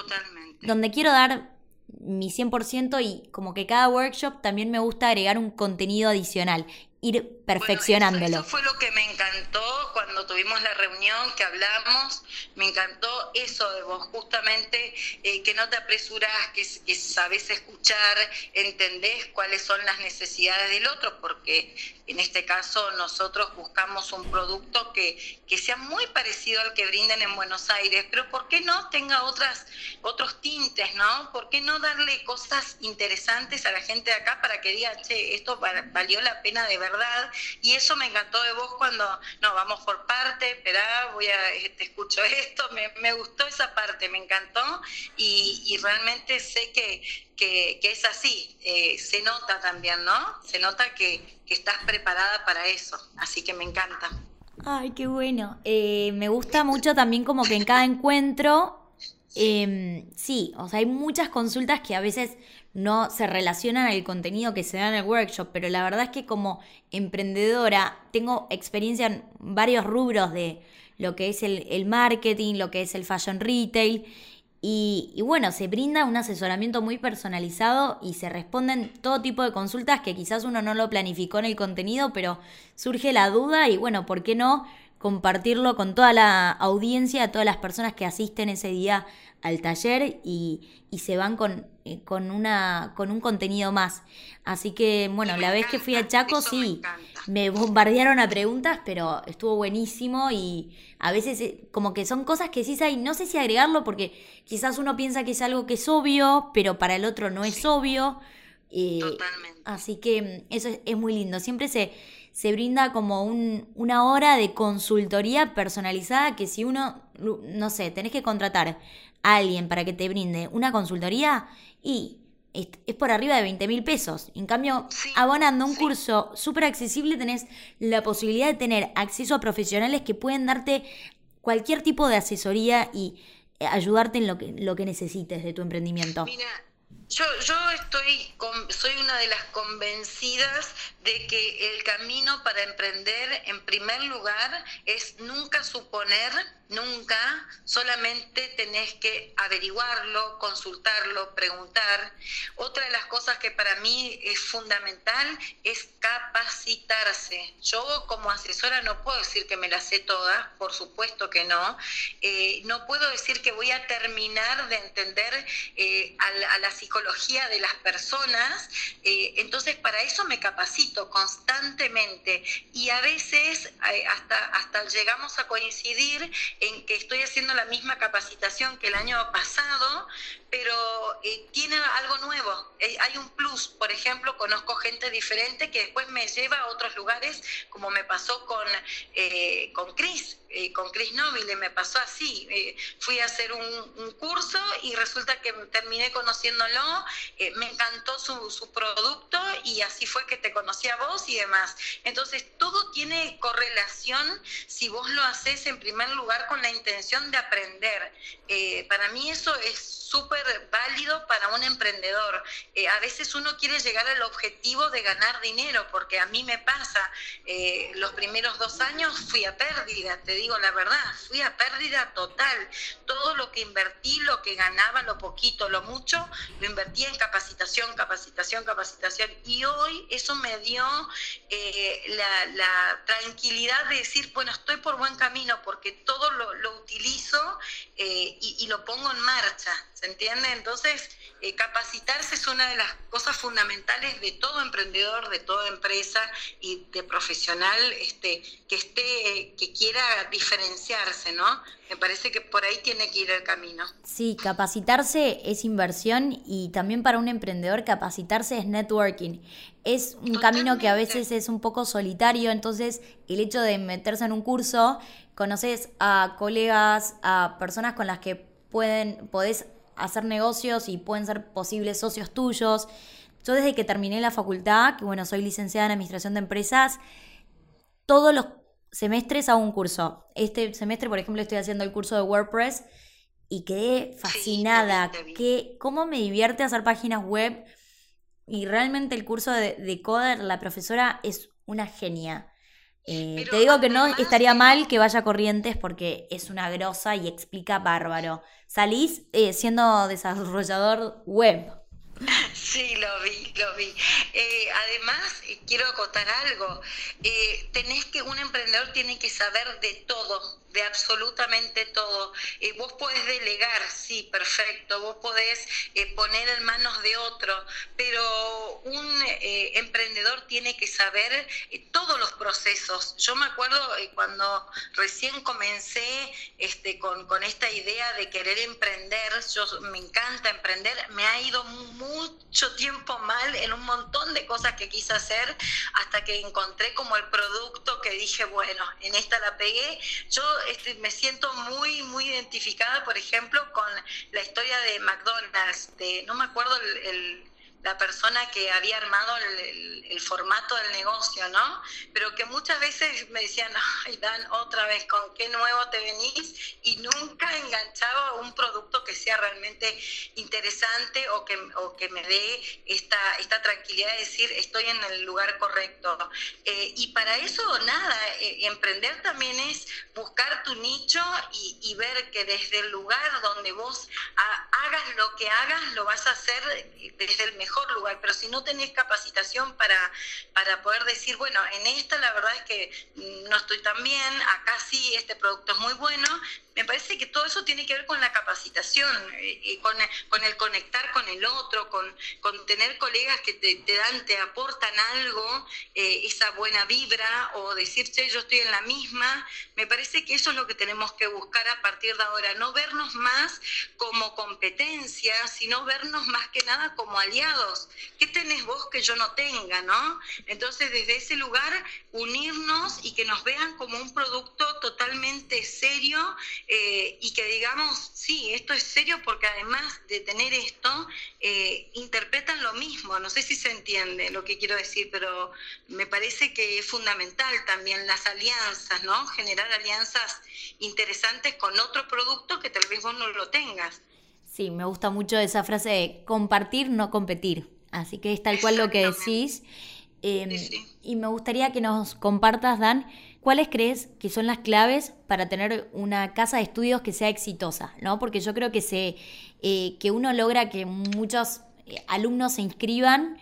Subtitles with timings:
[0.62, 1.52] donde quiero dar
[2.00, 6.66] mi 100% y como que cada workshop también me gusta agregar un contenido adicional
[7.02, 8.40] ir perfeccionándolo.
[8.40, 9.62] eso, fue lo que me encantó
[9.94, 12.24] cuando tuvimos la reunión, que hablamos,
[12.56, 18.18] me encantó eso de vos, justamente eh, que no te apresuras, que, que sabes escuchar,
[18.54, 21.76] entendés cuáles son las necesidades del otro, porque
[22.08, 27.22] en este caso nosotros buscamos un producto que, que sea muy parecido al que brinden
[27.22, 29.66] en Buenos Aires, pero ¿por qué no tenga otras,
[30.02, 31.32] otros tintes, no?
[31.32, 35.36] ¿Por qué no darle cosas interesantes a la gente de acá para que diga, che,
[35.36, 37.32] esto valió la pena de verdad?
[37.62, 41.66] Y eso me encantó de vos cuando, no, vamos por parte, espera, voy a, te
[41.66, 44.82] este, escucho esto, me, gustó esa parte, me encantó
[45.16, 50.14] y, realmente sé que, que, es así, eh, se nota también, ¿no?
[50.44, 54.10] Se nota que, estás preparada para eso, así que me encanta.
[54.66, 55.62] Ay, qué bueno.
[55.64, 58.84] Eh, me gusta mucho también como que en cada encuentro
[59.40, 62.38] Em, sí, o sea, hay muchas consultas que a veces
[62.74, 66.10] no se relacionan al contenido que se da en el workshop, pero la verdad es
[66.10, 66.60] que como
[66.92, 70.62] emprendedora tengo experiencia en varios rubros de
[70.98, 74.06] lo que es el, marketing, lo que es el fashion retail,
[74.62, 80.02] y, bueno, se brinda un asesoramiento muy personalizado y se responden todo tipo de consultas
[80.02, 82.40] que quizás uno no lo planificó en el contenido, pero
[82.76, 84.66] surge la duda y bueno, ¿por qué no?
[84.98, 89.06] compartirlo con toda la audiencia, todas las personas que asisten ese día
[89.42, 90.68] al taller y,
[90.98, 91.68] se van con,
[92.06, 94.04] con, una, con un contenido más.
[94.44, 96.82] Así que, bueno, la vez que fui a Chaco, sí,
[97.28, 102.50] me, bombardearon a preguntas, pero estuvo buenísimo y a veces eh, como que son cosas
[102.50, 104.14] que sí hay, no sé si agregarlo porque
[104.46, 107.66] quizás uno piensa que es algo que es obvio, pero para el otro no es
[107.66, 108.20] obvio.
[108.70, 109.62] Eh, Totalmente.
[109.66, 111.40] Así que eso es muy lindo.
[111.40, 111.92] Siempre se
[112.38, 118.12] se brinda como un, una hora de consultoría personalizada que si uno, no sé, tenés
[118.12, 118.78] que contratar
[119.24, 121.48] a alguien para que te brinde una consultoría
[121.82, 122.20] y
[122.54, 124.32] es, por arriba de 20 mil pesos.
[124.36, 127.48] En cambio, abonando un curso súper accesible tenés
[127.80, 130.84] la posibilidad de tener acceso a profesionales que pueden darte
[131.42, 133.16] cualquier tipo de asesoría y
[133.60, 136.24] eh, ayudarte en lo que, lo que necesites de tu emprendimiento.
[137.10, 138.36] Yo, yo estoy
[138.70, 140.68] soy una de las convencidas
[141.02, 146.34] de que el camino para emprender, en primer lugar, es nunca suponer,
[146.68, 152.14] nunca, solamente tenés que averiguarlo, consultarlo, preguntar.
[152.56, 157.56] Otra de las cosas que para mí es fundamental es capacitarse.
[157.62, 161.78] Yo como asesora no puedo decir que me las sé todas, por supuesto que no.
[162.22, 166.97] Eh, no puedo decir que voy a terminar de entender eh, a, la psicología
[167.50, 168.70] de las personas.
[169.04, 175.48] Eh, entonces, para eso me capacito constantemente y a veces eh, hasta, hasta llegamos a
[175.48, 180.08] coincidir en que estoy haciendo la misma capacitación que el año pasado,
[180.50, 183.68] pero eh, tiene algo nuevo, eh, hay un plus.
[183.68, 188.46] Por ejemplo, conozco gente diferente que después me lleva a otros lugares, como me pasó
[188.46, 188.68] con,
[189.14, 192.48] eh, con Chris eh, con Chris Nobile, me pasó así.
[192.50, 196.82] Eh, fui a hacer un, curso y resulta que terminé conociéndolo,
[197.38, 201.38] eh, me encantó su, su, producto y así fue que te conocí a vos y
[201.38, 201.76] demás.
[202.04, 207.38] Entonces, todo tiene correlación si vos lo haces en primer lugar con la intención de
[207.38, 208.14] aprender.
[208.90, 212.44] para mí eso es súper válido para un emprendedor.
[212.90, 217.12] a veces uno quiere llegar al objetivo de ganar dinero, porque a mí me pasa,
[217.96, 222.70] los primeros dos años fui a pérdida, te digo la verdad, fui a pérdida total.
[223.06, 226.28] Todo lo que invertí, lo que ganaba, lo poquito, lo mucho,
[226.60, 229.30] lo invertí en capacitación, capacitación, capacitación.
[229.46, 230.86] Y hoy eso me dio
[231.50, 232.04] eh,
[232.56, 237.60] la, tranquilidad de decir, bueno, estoy por buen camino porque todo lo, utilizo
[237.96, 240.48] eh, y, lo pongo en marcha, ¿se entiende?
[240.54, 241.10] Entonces,
[241.42, 246.20] eh, capacitarse es una de las cosas fundamentales de todo emprendedor, de toda empresa
[246.62, 251.46] y de profesional este, que esté, que quiera diferenciarse, ¿no?
[251.90, 253.86] Me parece que por ahí tiene que ir el camino.
[254.04, 259.40] Sí, capacitarse es inversión y también para un emprendedor capacitarse es networking.
[259.84, 264.26] Es un camino que a veces es un poco solitario, entonces el hecho de meterse
[264.26, 265.00] en un curso,
[265.34, 268.36] conoces a colegas, a personas con las que
[268.70, 269.66] pueden, podés
[269.98, 272.88] hacer negocios y pueden ser posibles socios tuyos.
[273.44, 277.00] Yo desde que terminé la facultad, que bueno, soy licenciada en Administración de Empresas,
[278.06, 278.48] todos los
[278.92, 280.26] semestres hago un curso.
[280.36, 282.84] Este semestre, por ejemplo, estoy haciendo el curso de WordPress
[283.50, 285.12] y quedé fascinada.
[285.36, 287.64] Que, ¿Cómo me divierte hacer páginas web?
[288.46, 292.52] Y realmente el curso de, Coder, la profesora es una genia.
[293.10, 297.16] Eh, te digo que no estaría mal que vaya a Corrientes porque es una grosa
[297.16, 298.44] y explica bárbaro.
[298.68, 301.72] Salís eh, siendo desarrollador web.
[302.54, 303.94] Sí, lo vi, lo vi.
[304.34, 306.82] Eh, además, quiero acotar algo.
[307.72, 310.42] tenés que, un emprendedor tiene que saber de todo,
[310.78, 312.34] de absolutamente todo.
[312.60, 318.82] Eh, vos podés delegar, sí, perfecto, vos podés eh, poner en manos de otro, pero
[318.84, 321.48] un eh, emprendedor tiene que saber
[321.92, 323.16] todos los procesos.
[323.18, 323.80] Yo me acuerdo
[324.14, 324.46] cuando
[324.94, 331.26] recién comencé este, con, con esta idea de querer emprender, yo me encanta emprender, me
[331.26, 335.58] ha ido mucho tiempo mal en un montón de cosas que quise hacer
[335.96, 340.00] hasta que encontré como el producto que dije, bueno, en esta la pegué.
[340.30, 343.86] Yo este, me siento muy, muy identificada, por ejemplo, con
[344.32, 349.88] la historia de McDonald's, de, no me acuerdo el la persona que había armado el,
[350.20, 351.82] formato del negocio, ¿no?
[352.12, 353.72] Pero que muchas veces me decían,
[354.06, 356.78] ay, Dan, otra vez, ¿con qué nuevo te venís?
[356.82, 359.98] Y nunca enganchaba un producto que sea realmente
[360.36, 365.24] interesante o que, o que me dé esta, esta tranquilidad de decir, estoy en el
[365.24, 366.18] lugar correcto.
[366.66, 371.22] Eh, y para eso, nada, eh, emprender también es buscar tu nicho
[371.54, 374.10] y, y, ver que desde el lugar donde vos
[374.72, 376.64] hagas lo que hagas, lo vas a hacer
[377.18, 380.12] desde el mejor lugar, pero si no tenés capacitación para,
[380.54, 383.10] para poder decir, bueno, en esta la verdad es que
[383.50, 386.28] no estoy tan bien, acá sí, este producto es muy bueno,
[386.78, 389.96] me parece que todo eso tiene que ver con la capacitación, eh, con,
[390.30, 394.38] con, el conectar con el otro, con, con tener colegas que te, te, dan, te
[394.38, 399.48] aportan algo, eh, esa buena vibra, o decir, che, yo estoy en la misma.
[399.76, 402.72] Me parece que eso es lo que tenemos que buscar a partir de ahora, no
[402.74, 403.60] vernos más
[403.98, 407.57] como competencia, sino vernos más que nada como aliados.
[408.18, 410.20] ¿Qué tenés vos que yo no tenga, no?
[410.46, 411.72] Entonces, desde ese lugar,
[412.12, 416.20] unirnos y que nos vean como un producto totalmente serio
[416.68, 421.08] eh, y que digamos, sí, esto es serio porque además de tener esto,
[421.40, 423.20] eh, interpretan lo mismo.
[423.20, 425.52] No sé si se entiende lo que quiero decir, pero
[425.88, 429.28] me parece que es fundamental también las alianzas, ¿no?
[429.28, 430.42] Generar alianzas
[430.80, 434.02] interesantes con otro producto que tal vez vos no lo tengas.
[434.58, 437.70] Sí, me gusta mucho esa frase de compartir, no competir.
[437.92, 439.62] Así que es tal cual lo que decís.
[440.24, 440.50] Em,
[441.04, 443.06] y me gustaría que nos compartas, Dan,
[443.40, 447.94] ¿cuáles crees que son las claves para tener una casa de estudios que sea exitosa?
[448.02, 448.18] ¿no?
[448.18, 449.18] Porque yo creo que, se,
[449.62, 453.38] eh, que uno logra que muchos eh, alumnos se inscriban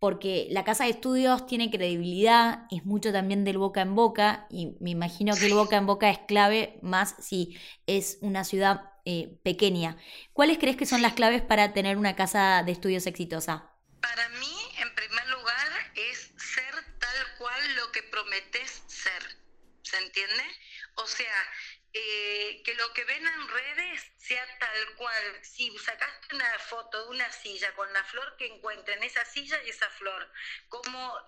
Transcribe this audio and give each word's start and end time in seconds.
porque 0.00 0.48
la 0.50 0.64
casa 0.64 0.82
de 0.82 0.90
estudios 0.90 1.46
tiene 1.46 1.70
credibilidad, 1.70 2.66
es 2.72 2.84
mucho 2.84 3.12
también 3.12 3.44
del 3.44 3.58
boca 3.58 3.82
en 3.82 3.94
boca, 3.94 4.46
y 4.50 4.76
me 4.80 4.90
imagino 4.90 5.34
que 5.34 5.46
el 5.46 5.54
boca 5.54 5.76
en 5.76 5.86
boca 5.86 6.10
es 6.10 6.18
clave 6.18 6.78
más 6.82 7.14
si 7.18 7.56
es 7.86 8.18
una 8.20 8.44
ciudad 8.44 8.92
eh, 9.10 9.40
pequeña. 9.42 9.96
¿Cuáles 10.34 10.58
crees 10.58 10.76
que 10.76 10.84
son 10.84 11.00
las 11.00 11.14
claves 11.14 11.40
para 11.40 11.72
tener 11.72 11.96
una 11.96 12.14
casa 12.14 12.62
de 12.62 12.72
estudios 12.72 13.06
exitosa? 13.06 13.72
Para 14.02 14.28
mí, 14.28 14.54
en 14.76 14.94
primer 14.94 15.26
lugar, 15.28 15.68
es 15.94 16.30
ser 16.36 16.74
tal 16.98 17.18
cual 17.38 17.76
lo 17.76 17.90
que 17.90 18.02
prometes 18.02 18.82
ser. 18.86 19.22
¿Se 19.80 19.96
entiende? 19.96 20.44
O 20.96 21.06
sea, 21.06 21.34
eh, 22.00 22.62
que 22.64 22.74
lo 22.74 22.92
que 22.92 23.04
ven 23.04 23.26
en 23.26 23.48
redes 23.48 24.12
sea 24.18 24.46
tal 24.58 24.94
cual. 24.94 25.38
Si 25.42 25.76
sacaste 25.78 26.36
una 26.36 26.58
foto 26.60 27.02
de 27.02 27.10
una 27.10 27.32
silla 27.32 27.74
con 27.74 27.92
la 27.92 28.04
flor 28.04 28.36
que 28.36 28.46
encuentren, 28.46 29.02
esa 29.02 29.24
silla 29.24 29.60
y 29.64 29.70
esa 29.70 29.90
flor, 29.90 30.30
como 30.68 31.26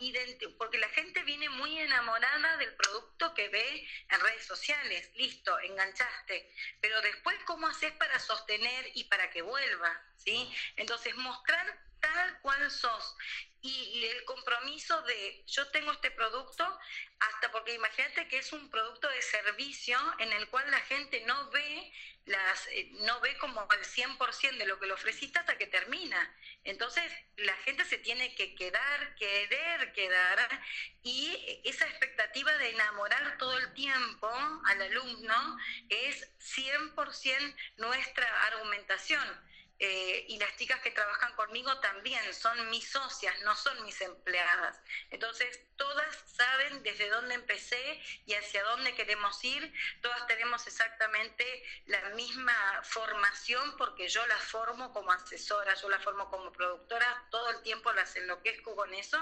porque 0.58 0.78
la 0.78 0.88
gente 0.90 1.24
viene 1.24 1.48
muy 1.48 1.76
enamorada 1.78 2.56
del 2.58 2.72
producto 2.74 3.34
que 3.34 3.48
ve 3.48 3.88
en 4.10 4.20
redes 4.20 4.46
sociales, 4.46 5.10
listo, 5.16 5.58
enganchaste, 5.60 6.54
pero 6.80 7.00
después 7.02 7.36
cómo 7.46 7.66
haces 7.66 7.92
para 7.92 8.18
sostener 8.20 8.90
y 8.94 9.04
para 9.04 9.30
que 9.30 9.42
vuelva, 9.42 10.00
¿sí? 10.16 10.54
Entonces 10.76 11.16
mostrar 11.16 11.89
tal 12.12 12.40
cual 12.40 12.70
sos 12.70 13.16
y 13.62 14.06
el 14.06 14.24
compromiso 14.24 15.02
de 15.02 15.44
yo 15.46 15.68
tengo 15.68 15.92
este 15.92 16.10
producto 16.10 16.64
hasta 17.18 17.50
porque 17.52 17.74
imagínate 17.74 18.26
que 18.28 18.38
es 18.38 18.52
un 18.52 18.70
producto 18.70 19.08
de 19.08 19.20
servicio 19.20 19.98
en 20.18 20.32
el 20.32 20.48
cual 20.48 20.70
la 20.70 20.80
gente 20.80 21.22
no 21.26 21.50
ve 21.50 21.92
las 22.24 22.66
eh, 22.68 22.90
no 23.00 23.20
ve 23.20 23.36
como 23.38 23.66
el 23.72 23.84
100% 23.84 24.56
de 24.56 24.66
lo 24.66 24.78
que 24.78 24.86
le 24.86 24.92
ofreciste 24.92 25.38
hasta 25.38 25.58
que 25.58 25.66
termina. 25.66 26.36
Entonces, 26.64 27.10
la 27.36 27.56
gente 27.58 27.84
se 27.84 27.98
tiene 27.98 28.34
que 28.34 28.54
quedar, 28.54 29.14
querer 29.16 29.92
quedar 29.92 30.62
y 31.02 31.60
esa 31.64 31.86
expectativa 31.86 32.52
de 32.58 32.70
enamorar 32.70 33.36
todo 33.38 33.58
el 33.58 33.72
tiempo 33.74 34.28
al 34.66 34.82
alumno 34.82 35.58
es 35.88 36.30
100% 36.38 37.56
nuestra 37.78 38.46
argumentación 38.46 39.49
eh, 39.82 40.26
y 40.28 40.38
las 40.38 40.54
chicas 40.56 40.78
que 40.80 40.90
trabajan 40.90 41.34
conmigo 41.36 41.80
también 41.80 42.22
son 42.34 42.68
mis 42.68 42.86
socias, 42.90 43.34
no 43.42 43.56
son 43.56 43.82
mis 43.82 43.98
empleadas. 44.02 44.78
Entonces, 45.08 45.58
todas 45.76 46.16
saben 46.36 46.82
desde 46.82 47.08
dónde 47.08 47.34
empecé 47.34 48.02
y 48.26 48.34
hacia 48.34 48.62
dónde 48.64 48.94
queremos 48.94 49.42
ir, 49.42 49.72
todas 50.02 50.26
tenemos 50.26 50.66
exactamente 50.66 51.64
la 51.86 52.10
misma 52.10 52.54
formación 52.82 53.74
porque 53.78 54.06
yo 54.08 54.26
las 54.26 54.42
formo 54.42 54.92
como 54.92 55.12
asesora, 55.12 55.72
yo 55.74 55.88
las 55.88 56.04
formo 56.04 56.28
como 56.28 56.52
productora, 56.52 57.26
todo 57.30 57.48
el 57.48 57.62
tiempo 57.62 57.90
las 57.94 58.14
enloquezco 58.16 58.76
con 58.76 58.92
eso 58.92 59.18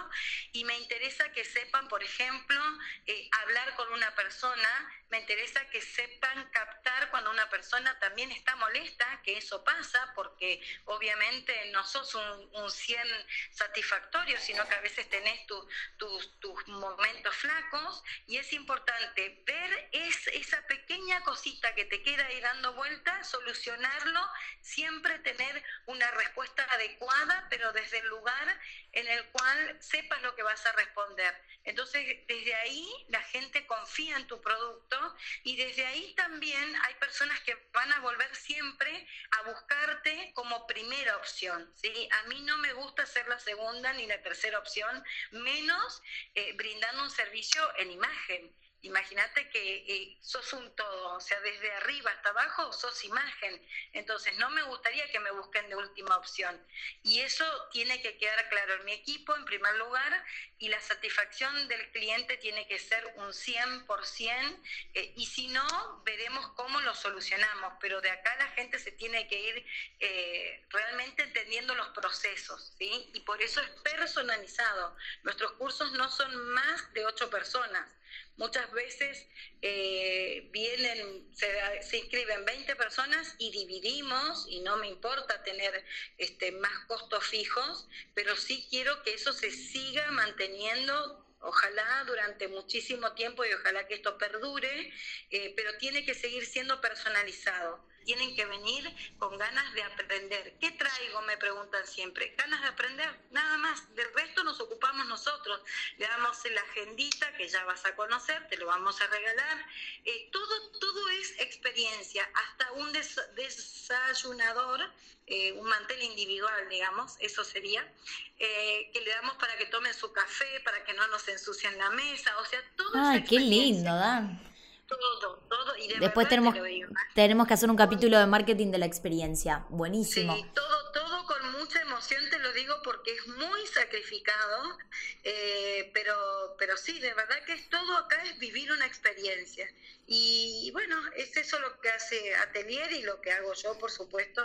y 0.52 0.64
me 0.64 0.76
interesa 0.78 1.30
que 1.32 1.44
sepan, 1.44 1.86
por 1.86 2.02
ejemplo, 2.02 2.60
eh, 3.06 3.30
hablar 3.42 3.76
con 3.76 3.92
una 3.92 4.12
persona, 4.16 4.92
me 5.10 5.20
interesa 5.20 5.64
que 5.70 5.80
sepan 5.80 6.50
captar 6.50 7.10
cuando 7.10 7.30
una 7.30 7.48
persona 7.48 7.96
también 8.00 8.32
está 8.32 8.56
molesta, 8.56 9.22
que 9.22 9.38
eso 9.38 9.62
pasa 9.62 10.12
porque 10.16 10.47
obviamente 10.86 11.52
no 11.72 11.84
sos 11.84 12.14
un, 12.14 12.50
un 12.52 12.70
100 12.70 13.00
satisfactorio, 13.50 14.38
sino 14.38 14.66
que 14.68 14.74
a 14.74 14.80
veces 14.80 15.08
tenés 15.08 15.46
tus 15.46 16.37
momentos 16.66 17.34
flacos 17.36 18.02
y 18.26 18.36
es 18.36 18.52
importante 18.52 19.42
ver 19.46 19.88
es, 19.92 20.26
esa 20.28 20.66
pequeña 20.66 21.20
cosita 21.22 21.74
que 21.74 21.84
te 21.84 22.02
queda 22.02 22.26
ahí 22.26 22.40
dando 22.40 22.74
vuelta, 22.74 23.22
solucionarlo, 23.24 24.20
siempre 24.60 25.18
tener 25.20 25.62
una 25.86 26.10
respuesta 26.12 26.66
adecuada, 26.70 27.46
pero 27.50 27.72
desde 27.72 27.98
el 27.98 28.08
lugar 28.08 28.60
en 28.92 29.06
el 29.08 29.24
cual 29.26 29.76
sepas 29.80 30.22
lo 30.22 30.34
que 30.34 30.42
vas 30.42 30.64
a 30.66 30.72
responder. 30.72 31.34
Entonces, 31.64 32.26
desde 32.26 32.54
ahí 32.54 32.88
la 33.08 33.20
gente 33.22 33.66
confía 33.66 34.16
en 34.16 34.26
tu 34.26 34.40
producto 34.40 35.16
y 35.42 35.56
desde 35.56 35.84
ahí 35.84 36.14
también 36.14 36.76
hay 36.84 36.94
personas 36.94 37.38
que 37.40 37.54
van 37.72 37.92
a 37.92 38.00
volver 38.00 38.34
siempre 38.34 39.06
a 39.32 39.42
buscarte 39.42 40.32
como 40.34 40.66
primera 40.66 41.16
opción. 41.16 41.70
¿sí? 41.74 42.08
A 42.10 42.28
mí 42.28 42.40
no 42.42 42.56
me 42.58 42.72
gusta 42.72 43.04
ser 43.04 43.28
la 43.28 43.38
segunda 43.38 43.92
ni 43.92 44.06
la 44.06 44.20
tercera 44.22 44.58
opción, 44.58 45.04
menos 45.30 46.02
eh, 46.34 46.47
brindando 46.56 47.02
un 47.02 47.10
servicio 47.10 47.62
en 47.78 47.90
imagen. 47.90 48.54
Imagínate 48.82 49.50
que 49.50 49.84
eh, 49.88 50.18
sos 50.20 50.52
un 50.52 50.74
todo, 50.76 51.16
o 51.16 51.20
sea, 51.20 51.40
desde 51.40 51.72
arriba 51.72 52.12
hasta 52.12 52.28
abajo 52.28 52.72
sos 52.72 53.04
imagen. 53.04 53.60
Entonces, 53.92 54.38
no 54.38 54.50
me 54.50 54.62
gustaría 54.62 55.10
que 55.10 55.18
me 55.18 55.32
busquen 55.32 55.68
de 55.68 55.74
última 55.74 56.16
opción. 56.16 56.64
Y 57.02 57.20
eso 57.20 57.44
tiene 57.72 58.00
que 58.00 58.16
quedar 58.18 58.48
claro 58.48 58.74
en 58.74 58.84
mi 58.84 58.92
equipo, 58.92 59.34
en 59.34 59.44
primer 59.44 59.74
lugar, 59.76 60.24
y 60.58 60.68
la 60.68 60.80
satisfacción 60.80 61.66
del 61.66 61.90
cliente 61.90 62.36
tiene 62.36 62.68
que 62.68 62.78
ser 62.78 63.04
un 63.16 63.32
100%, 63.32 64.62
eh, 64.94 65.12
y 65.16 65.26
si 65.26 65.48
no, 65.48 66.02
veremos 66.04 66.46
cómo 66.54 66.80
lo 66.80 66.94
solucionamos. 66.94 67.74
Pero 67.80 68.00
de 68.00 68.12
acá 68.12 68.36
la 68.36 68.48
gente 68.52 68.78
se 68.78 68.92
tiene 68.92 69.26
que 69.26 69.40
ir 69.40 69.66
eh, 69.98 70.64
realmente 70.70 71.24
entendiendo 71.24 71.74
los 71.74 71.88
procesos, 71.88 72.74
¿sí? 72.78 73.10
Y 73.12 73.20
por 73.20 73.42
eso 73.42 73.60
es 73.60 73.70
personalizado. 73.82 74.96
Nuestros 75.24 75.52
cursos 75.54 75.90
no 75.92 76.08
son 76.08 76.36
más 76.52 76.92
de 76.92 77.04
ocho 77.04 77.28
personas 77.28 77.97
Muchas 78.38 78.70
veces 78.70 79.26
eh, 79.62 80.48
vienen, 80.52 81.28
se, 81.34 81.98
inscriben 81.98 82.44
20 82.44 82.76
personas 82.76 83.34
y 83.36 83.50
dividimos, 83.50 84.46
y 84.48 84.60
no 84.60 84.76
me 84.76 84.86
importa 84.86 85.42
tener 85.42 85.84
este, 86.16 86.52
más 86.52 86.86
costos 86.86 87.26
fijos, 87.26 87.88
pero 88.14 88.36
sí 88.36 88.68
quiero 88.70 89.02
que 89.02 89.14
eso 89.14 89.32
se 89.32 89.50
siga 89.50 90.12
manteniendo 90.12 91.26
ojalá 91.40 92.04
durante 92.06 92.46
muchísimo 92.46 93.12
tiempo 93.14 93.44
y 93.44 93.52
ojalá 93.52 93.88
que 93.88 93.94
esto 93.94 94.16
perdure, 94.16 94.92
eh, 95.30 95.52
pero 95.56 95.76
tiene 95.78 96.04
que 96.04 96.14
seguir 96.14 96.46
siendo 96.46 96.80
personalizado 96.80 97.87
tienen 98.08 98.34
que 98.34 98.46
venir 98.46 98.90
con 99.18 99.36
ganas 99.36 99.74
de 99.74 99.82
aprender. 99.82 100.54
¿Qué 100.58 100.70
traigo? 100.70 101.20
Me 101.26 101.36
preguntan 101.36 101.86
siempre. 101.86 102.34
Ganas 102.38 102.62
de 102.62 102.68
aprender, 102.68 103.20
nada 103.32 103.58
más. 103.58 103.94
Del 103.94 104.10
resto 104.14 104.42
nos 104.44 104.58
ocupamos 104.60 105.04
nosotros. 105.08 105.60
Le 105.98 106.06
damos 106.06 106.38
la 106.50 106.62
agendita 106.62 107.30
que 107.36 107.46
ya 107.46 107.62
vas 107.66 107.84
a 107.84 107.94
conocer, 107.96 108.48
te 108.48 108.56
lo 108.56 108.64
vamos 108.64 108.98
a 109.02 109.06
regalar. 109.08 109.58
Eh, 110.06 110.30
todo, 110.32 110.70
todo 110.80 111.10
es 111.10 111.38
experiencia, 111.38 112.26
hasta 112.32 112.72
un 112.72 112.90
desayunador, 113.36 114.80
eh, 115.26 115.52
un 115.52 115.68
mantel 115.68 116.02
individual, 116.02 116.66
digamos, 116.70 117.14
eso 117.18 117.44
sería, 117.44 117.86
eh, 118.38 118.90
que 118.90 119.02
le 119.02 119.10
damos 119.10 119.36
para 119.36 119.54
que 119.58 119.66
tomen 119.66 119.92
su 119.92 120.10
café, 120.14 120.60
para 120.64 120.82
que 120.82 120.94
no 120.94 121.06
nos 121.08 121.28
ensucien 121.28 121.76
la 121.76 121.90
mesa, 121.90 122.34
o 122.38 122.44
sea, 122.46 122.62
todo 122.74 122.90
Ay, 122.94 123.22
qué 123.24 123.38
lindo, 123.38 123.94
Dan 123.94 124.47
todo, 124.96 125.38
todo. 125.48 125.76
Y 125.76 125.98
Después 125.98 126.28
tenemos, 126.28 126.54
tenemos 127.14 127.46
que 127.46 127.54
hacer 127.54 127.70
un 127.70 127.76
capítulo 127.76 128.18
de 128.18 128.26
marketing 128.26 128.70
de 128.70 128.78
la 128.78 128.86
experiencia. 128.86 129.66
Buenísimo. 129.68 130.34
Sí, 130.34 130.44
todo, 130.54 130.92
todo 130.92 131.24
con 131.26 131.52
mucha 131.52 131.80
emoción, 131.82 132.22
te 132.30 132.38
lo 132.38 132.52
digo 132.52 132.74
porque 132.82 133.14
es 133.14 133.26
muy 133.28 133.66
sacrificado, 133.66 134.78
eh, 135.24 135.90
pero, 135.92 136.14
pero 136.58 136.76
sí, 136.76 136.98
de 137.00 137.12
verdad 137.14 137.36
que 137.46 137.52
es 137.52 137.68
todo 137.68 137.96
acá 137.98 138.22
es 138.24 138.38
vivir 138.38 138.72
una 138.72 138.86
experiencia. 138.86 139.68
Y, 140.06 140.70
bueno, 140.72 140.96
es 141.16 141.36
eso 141.36 141.58
lo 141.58 141.78
que 141.80 141.90
hace 141.90 142.34
Atelier 142.36 142.90
y 142.92 143.02
lo 143.02 143.20
que 143.20 143.30
hago 143.32 143.52
yo, 143.52 143.78
por 143.78 143.90
supuesto. 143.90 144.42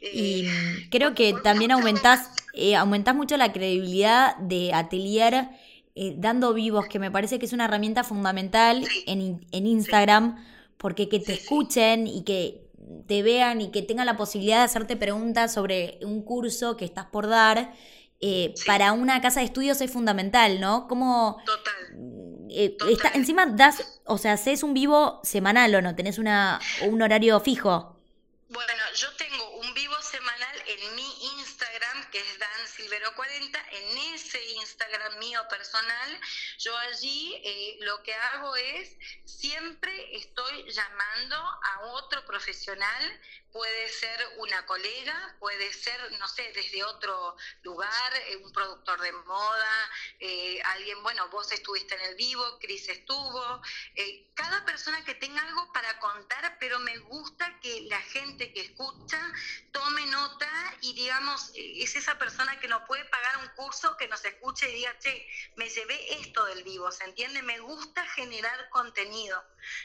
y 0.00 0.48
eh, 0.48 0.88
creo 0.90 1.14
que 1.14 1.34
también 1.44 1.70
aumentás, 1.70 2.30
eh, 2.52 2.74
aumentás 2.74 3.14
mucho 3.14 3.36
la 3.36 3.52
credibilidad 3.52 4.36
de 4.38 4.72
Atelier 4.74 5.48
eh, 6.00 6.14
dando 6.16 6.54
vivos, 6.54 6.86
que 6.86 7.00
me 7.00 7.10
parece 7.10 7.40
que 7.40 7.46
es 7.46 7.52
una 7.52 7.64
herramienta 7.64 8.04
fundamental 8.04 8.86
en, 9.06 9.44
en 9.50 9.66
Instagram, 9.66 10.36
porque 10.76 11.08
que 11.08 11.18
te 11.18 11.32
escuchen 11.32 12.06
y 12.06 12.22
que 12.22 12.70
te 13.08 13.24
vean 13.24 13.60
y 13.60 13.72
que 13.72 13.82
tengan 13.82 14.06
la 14.06 14.16
posibilidad 14.16 14.58
de 14.58 14.64
hacerte 14.64 14.96
preguntas 14.96 15.52
sobre 15.52 15.98
un 16.02 16.22
curso 16.22 16.76
que 16.76 16.84
estás 16.84 17.06
por 17.06 17.26
dar, 17.26 17.72
eh, 18.20 18.54
para 18.64 18.92
una 18.92 19.20
casa 19.20 19.40
de 19.40 19.46
estudios 19.46 19.80
es 19.80 19.90
fundamental, 19.90 20.60
¿no? 20.60 20.86
Como... 20.86 21.38
Eh, 22.50 22.76
está, 22.88 23.10
encima 23.14 23.46
das, 23.46 24.00
o 24.04 24.18
sea, 24.18 24.34
haces 24.34 24.62
un 24.62 24.74
vivo 24.74 25.20
semanal 25.24 25.74
o 25.74 25.82
no, 25.82 25.96
tenés 25.96 26.18
una, 26.18 26.60
un 26.88 27.02
horario 27.02 27.40
fijo. 27.40 27.96
Bueno, 28.48 28.77
En 33.70 33.98
ese 34.14 34.42
Instagram 34.54 35.18
mío 35.18 35.46
personal, 35.48 36.20
yo 36.58 36.76
allí 36.76 37.40
eh, 37.44 37.76
lo 37.80 38.02
que 38.02 38.14
hago 38.14 38.56
es, 38.56 38.96
siempre 39.24 40.16
estoy 40.16 40.70
llamando 40.70 41.36
a 41.36 41.80
otro 41.92 42.24
profesional 42.24 43.20
puede 43.52 43.88
ser 43.88 44.18
una 44.38 44.64
colega, 44.66 45.36
puede 45.38 45.72
ser, 45.72 46.12
no 46.18 46.28
sé, 46.28 46.52
desde 46.54 46.84
otro 46.84 47.36
lugar, 47.62 48.14
eh, 48.28 48.36
un 48.36 48.52
productor 48.52 49.00
de 49.00 49.12
moda, 49.12 49.90
eh, 50.20 50.60
alguien, 50.66 51.02
bueno, 51.02 51.28
vos 51.30 51.50
estuviste 51.52 51.94
en 51.94 52.00
el 52.02 52.16
vivo, 52.16 52.58
Cris 52.60 52.88
estuvo, 52.88 53.62
eh, 53.94 54.30
cada 54.34 54.64
persona 54.64 55.04
que 55.04 55.14
tenga 55.14 55.42
algo 55.42 55.72
para 55.72 55.98
contar, 55.98 56.56
pero 56.60 56.78
me 56.80 56.96
gusta 56.98 57.58
que 57.60 57.82
la 57.82 58.00
gente 58.02 58.52
que 58.52 58.60
escucha 58.60 59.20
tome 59.72 60.06
nota 60.06 60.48
y 60.80 60.94
digamos, 60.94 61.50
es 61.54 61.96
esa 61.96 62.18
persona 62.18 62.58
que 62.60 62.68
no 62.68 62.84
puede 62.86 63.04
pagar 63.06 63.38
un 63.38 63.48
curso 63.56 63.96
que 63.96 64.08
nos 64.08 64.24
escuche 64.24 64.68
y 64.70 64.74
diga, 64.74 64.98
che, 64.98 65.26
me 65.56 65.68
llevé 65.68 66.20
esto 66.20 66.44
del 66.44 66.62
vivo, 66.62 66.90
¿se 66.92 67.04
entiende? 67.04 67.42
Me 67.42 67.58
gusta 67.60 68.04
generar 68.06 68.68
contenido. 68.70 69.42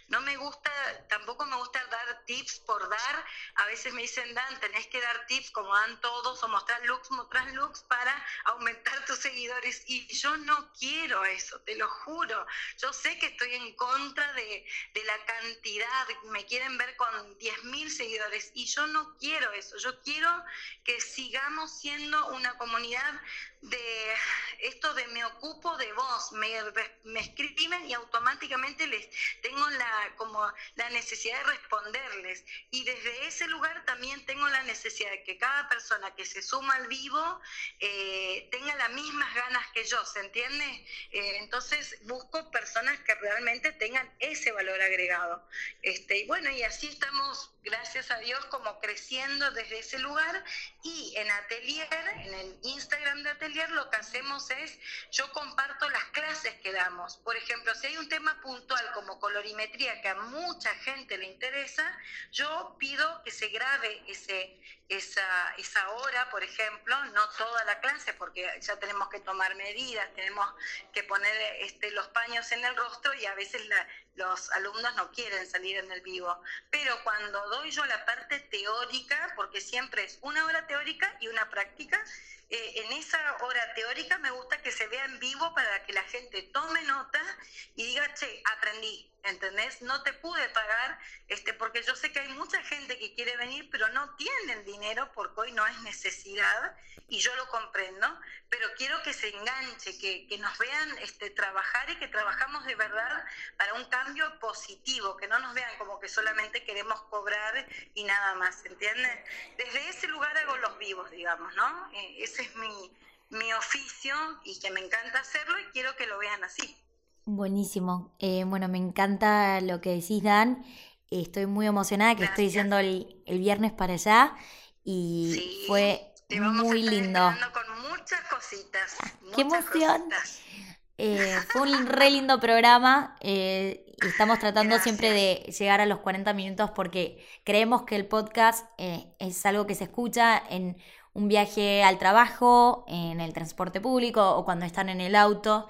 No 0.08 0.22
me 0.22 0.38
gusta, 0.38 0.72
tampoco 1.10 1.46
me 1.46 1.56
gusta 1.58 1.84
dar 1.88 2.24
tips 2.26 2.60
por 2.60 2.88
dar. 2.90 3.26
A 3.56 3.66
veces 3.66 3.94
me 3.94 4.02
dicen, 4.02 4.34
Dan, 4.34 4.60
tenés 4.60 4.88
que 4.88 5.00
dar 5.02 5.26
tips 5.28 5.52
como 5.52 5.74
dan 5.76 6.00
todos 6.02 6.42
o 6.44 6.48
mostrar 6.48 6.84
looks, 6.86 7.12
mostrar 7.12 7.48
looks 7.54 7.84
para 7.84 8.26
aumentar 8.46 9.06
tus 9.06 9.20
seguidores. 9.20 9.84
Y 9.88 10.08
yo 10.14 10.36
no 10.38 10.72
quiero 10.74 11.24
eso, 11.26 11.60
te 11.62 11.76
lo 11.76 11.88
juro. 11.88 12.46
Yo 12.78 12.92
sé 12.94 13.18
que 13.20 13.28
estoy 13.28 13.54
en 13.54 13.76
contra 13.76 14.34
de, 14.34 14.66
de 14.94 15.04
la 15.04 15.26
cantidad, 15.26 16.08
me 16.26 16.46
quieren 16.46 16.78
ver 16.78 16.96
con 16.96 17.38
10.000 17.40 17.90
seguidores 17.90 18.52
y 18.54 18.66
yo 18.66 18.88
no 18.88 19.18
quiero 19.18 19.52
eso. 19.54 19.78
Yo 19.78 20.02
quiero 20.02 20.30
que 20.84 21.00
sigamos 21.00 21.80
siendo 21.80 22.28
una 22.28 22.58
comunidad 22.58 23.22
de 23.62 24.14
esto 24.60 24.94
de 24.94 25.08
me 25.08 25.24
ocupo 25.26 25.78
de 25.78 25.92
vos, 25.94 26.32
me, 26.34 26.52
me 27.04 27.20
escriben 27.22 27.90
y 27.90 27.94
automáticamente 27.94 28.88
les 28.88 29.08
tengo 29.42 29.70
la, 29.70 30.14
como 30.18 30.46
la 30.76 30.90
necesidad 30.90 31.38
de 31.40 31.52
responderles. 31.52 32.44
Y 32.72 32.84
desde 32.84 33.28
ese 33.28 33.43
lugar 33.48 33.84
también 33.86 34.26
tengo 34.26 34.48
la 34.48 34.64
necesidad 34.64 35.12
de 35.12 35.24
que 35.24 35.38
cada 35.38 35.68
persona 35.70 36.14
que 36.16 36.26
se 36.26 36.42
suma 36.42 36.76
al 36.76 36.88
vivo 36.88 37.42
eh, 37.80 38.48
tenga 38.52 38.76
las 38.76 38.92
mismas 38.92 39.34
ganas 39.34 39.66
que 39.74 39.84
yo, 39.86 40.04
¿se 40.06 40.20
entiende? 40.20 40.66
Eh, 41.12 41.38
entonces 41.40 41.98
busco 42.04 42.50
personas 42.52 43.00
que 43.00 43.16
realmente 43.16 43.72
tengan 43.74 44.12
ese 44.20 44.52
valor 44.52 44.82
agregado. 44.82 45.48
Este, 45.82 46.20
y 46.20 46.28
bueno, 46.28 46.50
y 46.52 46.64
así 46.64 46.88
estamos, 46.88 47.52
gracias 47.64 48.12
a 48.12 48.20
Dios, 48.20 48.44
como 48.46 48.80
creciendo 48.80 49.52
desde 49.52 49.80
ese 49.80 50.00
lugar. 50.00 50.44
Y 50.84 51.14
en 51.16 51.30
Atelier, 51.32 51.88
en 52.18 52.34
el 52.34 52.60
Instagram 52.64 53.24
de 53.24 53.30
Atelier, 53.32 53.70
lo 53.72 53.90
que 53.90 53.98
hacemos 53.98 54.50
es, 54.52 54.78
yo 55.12 55.32
comparto 55.32 55.90
las 55.90 56.04
clases 56.06 56.54
que 56.62 56.72
damos. 56.72 57.18
Por 57.18 57.36
ejemplo, 57.36 57.74
si 57.76 57.88
hay 57.88 57.98
un 57.98 58.10
tema 58.10 58.40
puntual 58.42 58.92
como 58.94 59.20
colorimetría 59.20 60.02
que 60.02 60.10
a 60.10 60.16
mucha 60.16 60.74
gente 60.76 61.18
le 61.18 61.26
interesa, 61.26 61.98
yo 62.32 62.76
pido 62.80 63.24
que 63.24 63.32
se 63.34 63.48
grabe 63.50 64.04
ese, 64.08 64.58
esa, 64.88 65.56
esa 65.58 65.90
hora, 65.90 66.30
por 66.30 66.44
ejemplo, 66.44 66.96
no 67.06 67.30
toda 67.32 67.66
la 67.66 67.80
clase, 67.80 68.14
porque 68.14 68.48
ya 68.62 68.78
tenemos 68.78 69.10
que 69.10 69.20
tomar 69.20 69.56
medidas, 69.56 70.08
tenemos 70.14 70.48
que 70.94 71.04
poner 71.04 71.36
este, 71.60 71.92
los 71.92 72.08
paños 72.10 72.52
en 72.52 72.64
el 72.64 72.76
rostro 72.76 73.14
y 73.16 73.26
a 73.26 73.34
veces 73.34 73.62
los 74.16 74.52
alumnos 74.52 74.96
no 74.96 75.12
quieren 75.12 75.46
salir 75.50 75.78
en 75.78 75.92
el 75.92 76.02
vivo. 76.02 76.42
Pero 76.70 76.98
cuando 77.04 77.50
doy 77.50 77.72
yo 77.72 77.84
la 77.86 78.06
parte 78.06 78.40
teórica, 78.40 79.34
porque 79.36 79.60
siempre 79.60 80.04
es 80.04 80.20
una 80.22 80.46
hora 80.46 80.68
teórica 80.68 81.18
y 81.20 81.28
una 81.28 81.50
práctica, 81.50 82.02
eh, 82.50 82.74
en 82.76 82.92
esa 82.94 83.38
hora 83.42 83.74
teórica 83.74 84.18
me 84.20 84.32
gusta 84.32 84.62
que 84.62 84.72
se 84.72 84.88
vea 84.88 85.06
en 85.06 85.20
vivo 85.20 85.54
para 85.56 85.86
que 85.86 85.94
la 85.94 86.04
gente 86.04 86.44
tome 86.54 86.84
nota 86.84 87.22
y 87.76 87.86
diga, 87.86 88.14
che, 88.14 88.44
aprendí, 88.56 89.12
¿entendés? 89.24 89.82
No 89.82 90.04
te 90.04 90.14
pude 90.14 90.50
pagar, 90.50 91.00
este, 91.28 91.54
porque 91.54 91.82
yo 91.84 91.96
sé 91.96 92.12
que 92.12 92.20
hay 92.20 92.30
mucha 92.30 92.62
gente 92.64 92.98
que 93.00 93.14
quiere 93.14 93.38
venir, 93.38 93.70
pero 93.72 93.88
no 93.90 94.16
tienen 94.16 94.66
dinero 94.66 95.12
porque 95.14 95.42
hoy 95.42 95.52
no 95.54 95.66
es 95.66 95.80
necesidad, 95.82 96.76
y 97.08 97.20
yo 97.20 97.36
lo 97.36 97.48
comprendo, 97.50 98.08
pero 98.50 98.68
quiero 98.76 99.02
que 99.04 99.14
se 99.14 99.30
enganche, 99.30 99.98
que, 100.00 100.28
que 100.28 100.38
nos 100.38 100.58
vean 100.58 100.98
este, 101.00 101.30
trabajar 101.30 101.90
y 101.90 101.96
que 101.98 102.08
trabajamos 102.08 102.66
de 102.66 102.76
verdad 102.76 103.26
para 103.58 103.74
un 103.76 103.86
cambio 103.86 104.40
positivo, 104.40 105.18
que 105.18 105.28
no 105.28 105.40
nos 105.40 105.54
vean 105.54 105.78
como 105.78 106.00
que 106.00 106.08
solamente 106.08 106.64
queremos 106.64 107.02
cobrar 107.04 107.68
y 107.94 108.04
nada 108.04 108.36
más, 108.36 108.66
¿entiendes? 108.66 109.20
Desde 109.58 109.90
ese 109.90 110.08
lugar 110.08 110.36
hago 110.38 110.58
los 110.58 110.78
vivos, 110.78 111.12
digamos, 111.12 111.54
¿no? 111.56 111.92
Eh, 111.94 112.16
ese 112.34 112.44
es 112.44 112.56
mi, 112.56 113.38
mi 113.38 113.54
oficio 113.54 114.16
y 114.44 114.60
que 114.60 114.72
me 114.72 114.80
encanta 114.80 115.20
hacerlo 115.20 115.60
y 115.60 115.72
quiero 115.72 115.96
que 115.96 116.08
lo 116.08 116.18
vean 116.18 116.44
así. 116.44 116.76
Buenísimo. 117.26 118.16
Eh, 118.20 118.44
bueno, 118.46 118.68
me 118.68 118.80
encanta 118.80 119.62
lo 119.62 119.80
que 119.82 119.92
decís, 119.92 120.24
Dan. 120.24 120.66
Estoy 121.12 121.46
muy 121.46 121.68
emocionada 121.68 122.16
que 122.16 122.26
estoy 122.26 122.50
yendo 122.50 122.80
el, 122.80 123.22
viernes 123.28 123.72
para 123.72 123.94
allá 123.94 124.36
y 124.84 125.64
fue 125.68 126.12
muy 126.32 126.82
lindo. 126.82 127.32
Con 127.54 127.92
muchas 127.92 128.22
cositas. 128.22 128.98
¡Qué 129.36 129.42
emoción! 129.42 130.06
Eh, 130.98 131.38
fue 131.50 131.62
un 131.62 131.86
re 131.86 132.10
lindo 132.10 132.40
programa. 132.40 133.16
Eh, 133.22 133.96
estamos 134.02 134.40
tratando 134.40 134.80
siempre 134.80 135.12
de 135.12 135.54
llegar 135.58 135.82
a 135.82 135.86
los 135.86 136.00
40 136.00 136.34
minutos 136.34 136.72
porque 136.72 137.24
creemos 137.44 137.84
que 137.84 137.96
el 137.96 138.08
podcast 138.08 138.68
es 139.20 139.46
algo 139.46 139.68
que 139.68 139.76
se 139.76 139.84
escucha 139.84 140.42
en 140.50 140.78
un 141.14 141.28
viaje 141.28 141.84
al 141.84 142.00
trabajo, 142.00 142.86
en 142.88 143.22
el 143.22 143.34
transporte 143.34 143.80
público 143.80 144.36
o 144.36 144.46
cuando 144.46 144.66
están 144.66 144.90
en 144.90 145.02
el 145.02 145.16
auto 145.16 145.70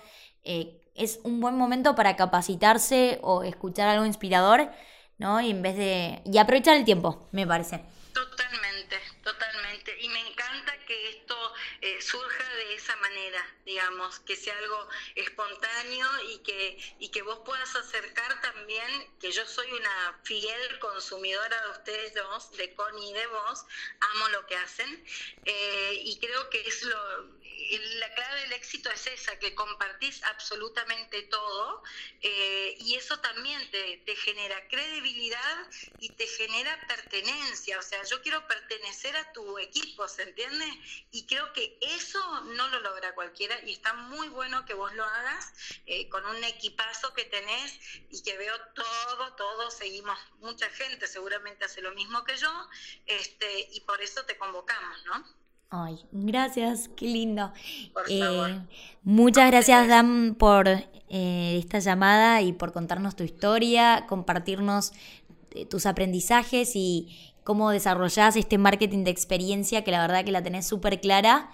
es 0.96 1.20
un 1.24 1.40
buen 1.40 1.58
momento 1.58 1.96
para 1.96 2.16
capacitarse 2.16 3.20
o 3.22 3.44
escuchar 3.44 3.88
algo 3.90 4.06
inspirador, 4.06 4.72
¿no? 5.18 5.42
Y 5.42 5.52
en 5.52 5.62
vez 5.62 5.76
de... 5.78 6.22
y 6.26 6.38
aprovechar 6.38 6.78
el 6.78 6.86
tiempo, 6.86 7.28
me 7.32 7.48
parece. 7.48 7.84
Totalmente, 8.14 8.98
totalmente. 9.24 9.92
Y 10.02 10.10
me 10.10 10.20
encanta 10.20 10.74
que 10.86 11.23
eh, 11.86 12.02
surja 12.02 12.56
de 12.56 12.76
esa 12.76 12.96
manera, 12.96 13.46
digamos, 13.66 14.18
que 14.22 14.38
sea 14.38 14.58
algo 14.58 14.88
espontáneo 15.16 16.08
y 16.30 16.38
que, 16.40 16.78
y 17.00 17.10
que 17.10 17.22
vos 17.24 17.40
puedas 17.46 17.76
acercar 17.76 18.40
también, 18.42 18.90
que 19.20 19.34
yo 19.34 19.46
soy 19.46 19.70
una 19.74 20.22
fiel 20.24 20.80
consumidora 20.80 21.62
de 21.62 21.72
ustedes 21.72 22.14
dos, 22.14 22.52
de 22.54 22.74
Connie 22.74 23.10
y 23.10 23.14
de 23.14 23.28
vos, 23.28 23.66
amo 24.00 24.30
lo 24.30 24.46
que 24.46 24.56
hacen, 24.56 25.06
eh, 25.44 26.00
y 26.06 26.18
creo 26.20 26.50
que 26.50 26.62
es 26.62 26.84
lo 26.84 27.43
la 28.00 28.14
clave 28.14 28.42
del 28.42 28.54
éxito 28.54 28.90
es 28.92 29.08
esa, 29.08 29.38
que 29.40 29.56
compartís 29.56 30.24
absolutamente 30.24 31.24
todo 31.24 31.84
eh, 32.22 32.76
y 32.80 32.96
eso 32.96 33.20
también 33.20 33.70
te, 33.72 34.16
genera 34.16 34.68
credibilidad 34.68 35.68
y 36.00 36.10
te 36.10 36.28
genera 36.28 36.80
pertenencia. 36.88 37.80
O 37.80 37.82
sea, 37.82 38.04
yo 38.04 38.22
quiero 38.22 38.46
pertenecer 38.48 39.16
a 39.18 39.32
tu 39.34 39.58
equipo, 39.58 40.08
¿se 40.08 40.24
entiende? 40.24 40.66
Y 41.12 41.26
creo 41.26 41.52
que 41.54 41.78
eso 41.82 42.42
no 42.42 42.68
lo 42.70 42.80
logra 42.82 43.14
cualquiera 43.16 43.60
y 43.66 43.74
está 43.74 43.94
muy 43.94 44.30
bueno 44.30 44.66
que 44.66 44.74
vos 44.74 44.94
lo 44.94 45.04
hagas 45.04 45.54
eh, 45.86 46.10
con 46.10 46.26
un 46.26 46.44
equipazo 46.44 47.14
que 47.14 47.26
tenés 47.26 47.80
y 48.10 48.22
que 48.24 48.38
veo 48.38 48.56
todo, 48.76 49.36
todo, 49.36 49.72
seguimos, 49.72 50.18
mucha 50.40 50.70
gente 50.70 51.08
seguramente 51.08 51.66
hace 51.66 51.82
lo 51.82 51.92
mismo 51.92 52.24
que 52.24 52.38
yo 52.38 52.70
este, 53.06 53.70
y 53.72 53.82
por 53.82 54.02
eso 54.02 54.24
te 54.26 54.38
convocamos, 54.38 55.06
¿no? 55.06 55.43
Ay, 55.76 55.98
gracias, 56.12 56.88
qué 56.96 57.08
lindo. 57.08 57.52
Eh, 58.08 58.60
muchas 59.02 59.50
gracias, 59.50 59.88
Dan, 59.88 60.36
por 60.36 60.68
eh, 60.68 61.58
esta 61.58 61.80
llamada 61.80 62.44
y 62.44 62.54
por 62.54 62.72
contarnos 62.72 63.16
tu 63.16 63.24
historia, 63.24 64.06
compartirnos 64.08 64.92
eh, 65.50 65.66
tus 65.66 65.88
aprendizajes 65.88 66.76
y 66.76 67.36
cómo 67.44 67.72
desarrollás 67.72 68.36
este 68.36 68.60
marketing 68.60 69.04
de 69.04 69.10
experiencia 69.10 69.84
que 69.84 69.90
la 69.90 70.02
verdad 70.02 70.24
que 70.24 70.32
la 70.32 70.44
tenés 70.44 70.68
súper 70.68 71.02
clara. 71.02 71.50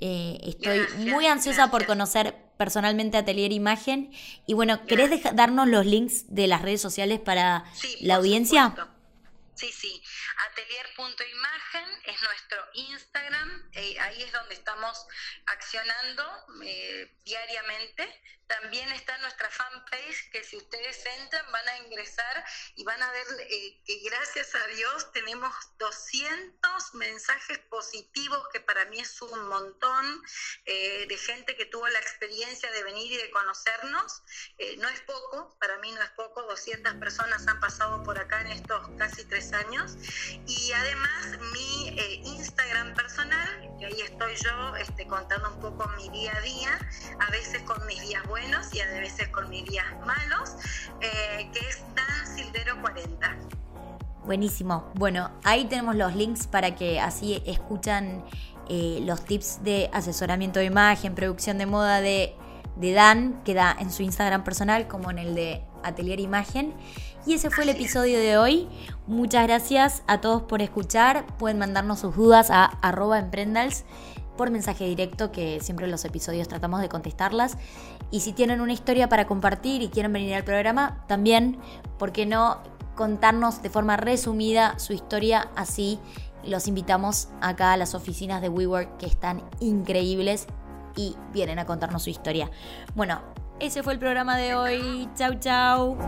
estoy 0.00 0.80
muy 1.08 1.26
ansiosa 1.26 1.70
por 1.70 1.86
conocer 1.86 2.34
personalmente 2.56 3.18
Atelier 3.18 3.52
Imagen. 3.52 4.10
Y 4.48 4.54
bueno, 4.54 4.84
¿querés 4.84 5.22
darnos 5.36 5.68
los 5.68 5.86
links 5.86 6.24
de 6.26 6.48
las 6.48 6.62
redes 6.62 6.80
sociales 6.80 7.20
para 7.20 7.62
la 8.00 8.16
audiencia? 8.16 8.74
Sí, 9.54 9.68
sí. 9.72 10.02
Atelier.imagen 10.50 11.84
es 12.04 12.22
nuestro 12.22 12.58
Instagram. 12.74 13.70
Eh, 13.72 13.98
ahí 14.00 14.22
es 14.22 14.32
donde 14.32 14.54
estamos 14.54 15.06
accionando 15.46 16.24
eh, 16.64 17.16
diariamente. 17.24 18.22
También 18.50 18.90
está 18.90 19.16
nuestra 19.18 19.48
fanpage, 19.48 20.28
que 20.32 20.42
si 20.42 20.56
ustedes 20.56 21.06
entran 21.20 21.52
van 21.52 21.68
a 21.68 21.78
ingresar 21.78 22.44
y 22.74 22.82
van 22.82 23.00
a 23.00 23.12
ver 23.12 23.26
eh, 23.48 23.80
que 23.84 24.00
gracias 24.00 24.52
a 24.56 24.66
Dios 24.74 25.12
tenemos 25.12 25.54
200 25.78 26.94
mensajes 26.94 27.58
positivos, 27.70 28.44
que 28.52 28.58
para 28.58 28.86
mí 28.86 28.98
es 28.98 29.22
un 29.22 29.48
montón, 29.48 30.22
eh, 30.64 31.06
de 31.08 31.16
gente 31.16 31.56
que 31.56 31.66
tuvo 31.66 31.86
la 31.90 32.00
experiencia 32.00 32.72
de 32.72 32.82
venir 32.82 33.12
y 33.12 33.16
de 33.18 33.30
conocernos. 33.30 34.20
Eh, 34.58 34.76
no 34.78 34.88
es 34.88 35.00
poco, 35.02 35.56
para 35.60 35.78
mí 35.78 35.92
no 35.92 36.02
es 36.02 36.10
poco, 36.10 36.42
200 36.42 36.94
personas 36.94 37.46
han 37.46 37.60
pasado 37.60 38.02
por 38.02 38.18
acá 38.18 38.40
en 38.40 38.48
estos 38.48 38.88
casi 38.98 39.24
tres 39.26 39.52
años. 39.52 39.94
Y 40.48 40.72
además 40.72 41.38
mi 41.52 41.88
Instagram 42.24 42.94
personal, 42.94 43.76
que 43.78 43.86
ahí 43.86 44.00
estoy 44.00 44.34
yo 44.34 44.74
este, 44.76 45.06
contando 45.06 45.50
un 45.50 45.60
poco 45.60 45.88
mi 45.90 46.08
día 46.08 46.36
a 46.36 46.40
día, 46.40 46.90
a 47.20 47.30
veces 47.30 47.62
con 47.62 47.86
mis 47.86 48.00
días 48.00 48.26
buenos 48.26 48.39
y 48.72 48.80
a 48.80 49.00
veces 49.00 49.28
con 49.28 49.50
mis 49.50 49.64
días 49.64 49.84
malos, 50.06 50.56
eh, 51.00 51.50
que 51.52 51.60
es 51.60 51.82
Dan 51.94 52.36
Sildero 52.36 52.80
40. 52.80 53.36
Buenísimo. 54.24 54.90
Bueno, 54.94 55.30
ahí 55.44 55.66
tenemos 55.66 55.94
los 55.96 56.14
links 56.14 56.46
para 56.46 56.74
que 56.74 57.00
así 57.00 57.42
escuchan 57.46 58.24
eh, 58.68 59.00
los 59.02 59.24
tips 59.24 59.62
de 59.62 59.90
asesoramiento 59.92 60.58
de 60.58 60.66
imagen, 60.66 61.14
producción 61.14 61.58
de 61.58 61.66
moda 61.66 62.00
de, 62.00 62.34
de 62.76 62.92
Dan, 62.92 63.42
que 63.44 63.54
da 63.54 63.76
en 63.78 63.90
su 63.90 64.02
Instagram 64.02 64.42
personal 64.42 64.88
como 64.88 65.10
en 65.10 65.18
el 65.18 65.34
de 65.34 65.62
Atelier 65.82 66.20
Imagen. 66.20 66.74
Y 67.26 67.34
ese 67.34 67.50
fue 67.50 67.64
el 67.64 67.70
episodio 67.70 68.18
de 68.18 68.38
hoy. 68.38 68.68
Muchas 69.06 69.46
gracias 69.46 70.02
a 70.06 70.20
todos 70.20 70.42
por 70.42 70.62
escuchar. 70.62 71.26
Pueden 71.38 71.58
mandarnos 71.58 72.00
sus 72.00 72.16
dudas 72.16 72.50
a 72.50 72.64
arroba 72.64 73.18
emprendals 73.18 73.84
por 74.40 74.50
mensaje 74.50 74.86
directo, 74.86 75.32
que 75.32 75.60
siempre 75.60 75.84
en 75.84 75.90
los 75.90 76.06
episodios 76.06 76.48
tratamos 76.48 76.80
de 76.80 76.88
contestarlas. 76.88 77.58
Y 78.10 78.20
si 78.20 78.32
tienen 78.32 78.62
una 78.62 78.72
historia 78.72 79.06
para 79.06 79.26
compartir 79.26 79.82
y 79.82 79.90
quieren 79.90 80.14
venir 80.14 80.34
al 80.34 80.44
programa, 80.44 81.04
también, 81.08 81.58
¿por 81.98 82.10
qué 82.10 82.24
no 82.24 82.56
contarnos 82.94 83.60
de 83.60 83.68
forma 83.68 83.98
resumida 83.98 84.78
su 84.78 84.94
historia 84.94 85.50
así? 85.56 85.98
Los 86.42 86.68
invitamos 86.68 87.28
acá 87.42 87.74
a 87.74 87.76
las 87.76 87.94
oficinas 87.94 88.40
de 88.40 88.48
WeWork 88.48 88.96
que 88.96 89.04
están 89.04 89.42
increíbles 89.60 90.46
y 90.96 91.16
vienen 91.34 91.58
a 91.58 91.66
contarnos 91.66 92.04
su 92.04 92.08
historia. 92.08 92.50
Bueno, 92.94 93.20
ese 93.58 93.82
fue 93.82 93.92
el 93.92 93.98
programa 93.98 94.38
de 94.38 94.54
hoy. 94.54 95.06
Chau, 95.16 95.34
chau. 95.38 95.98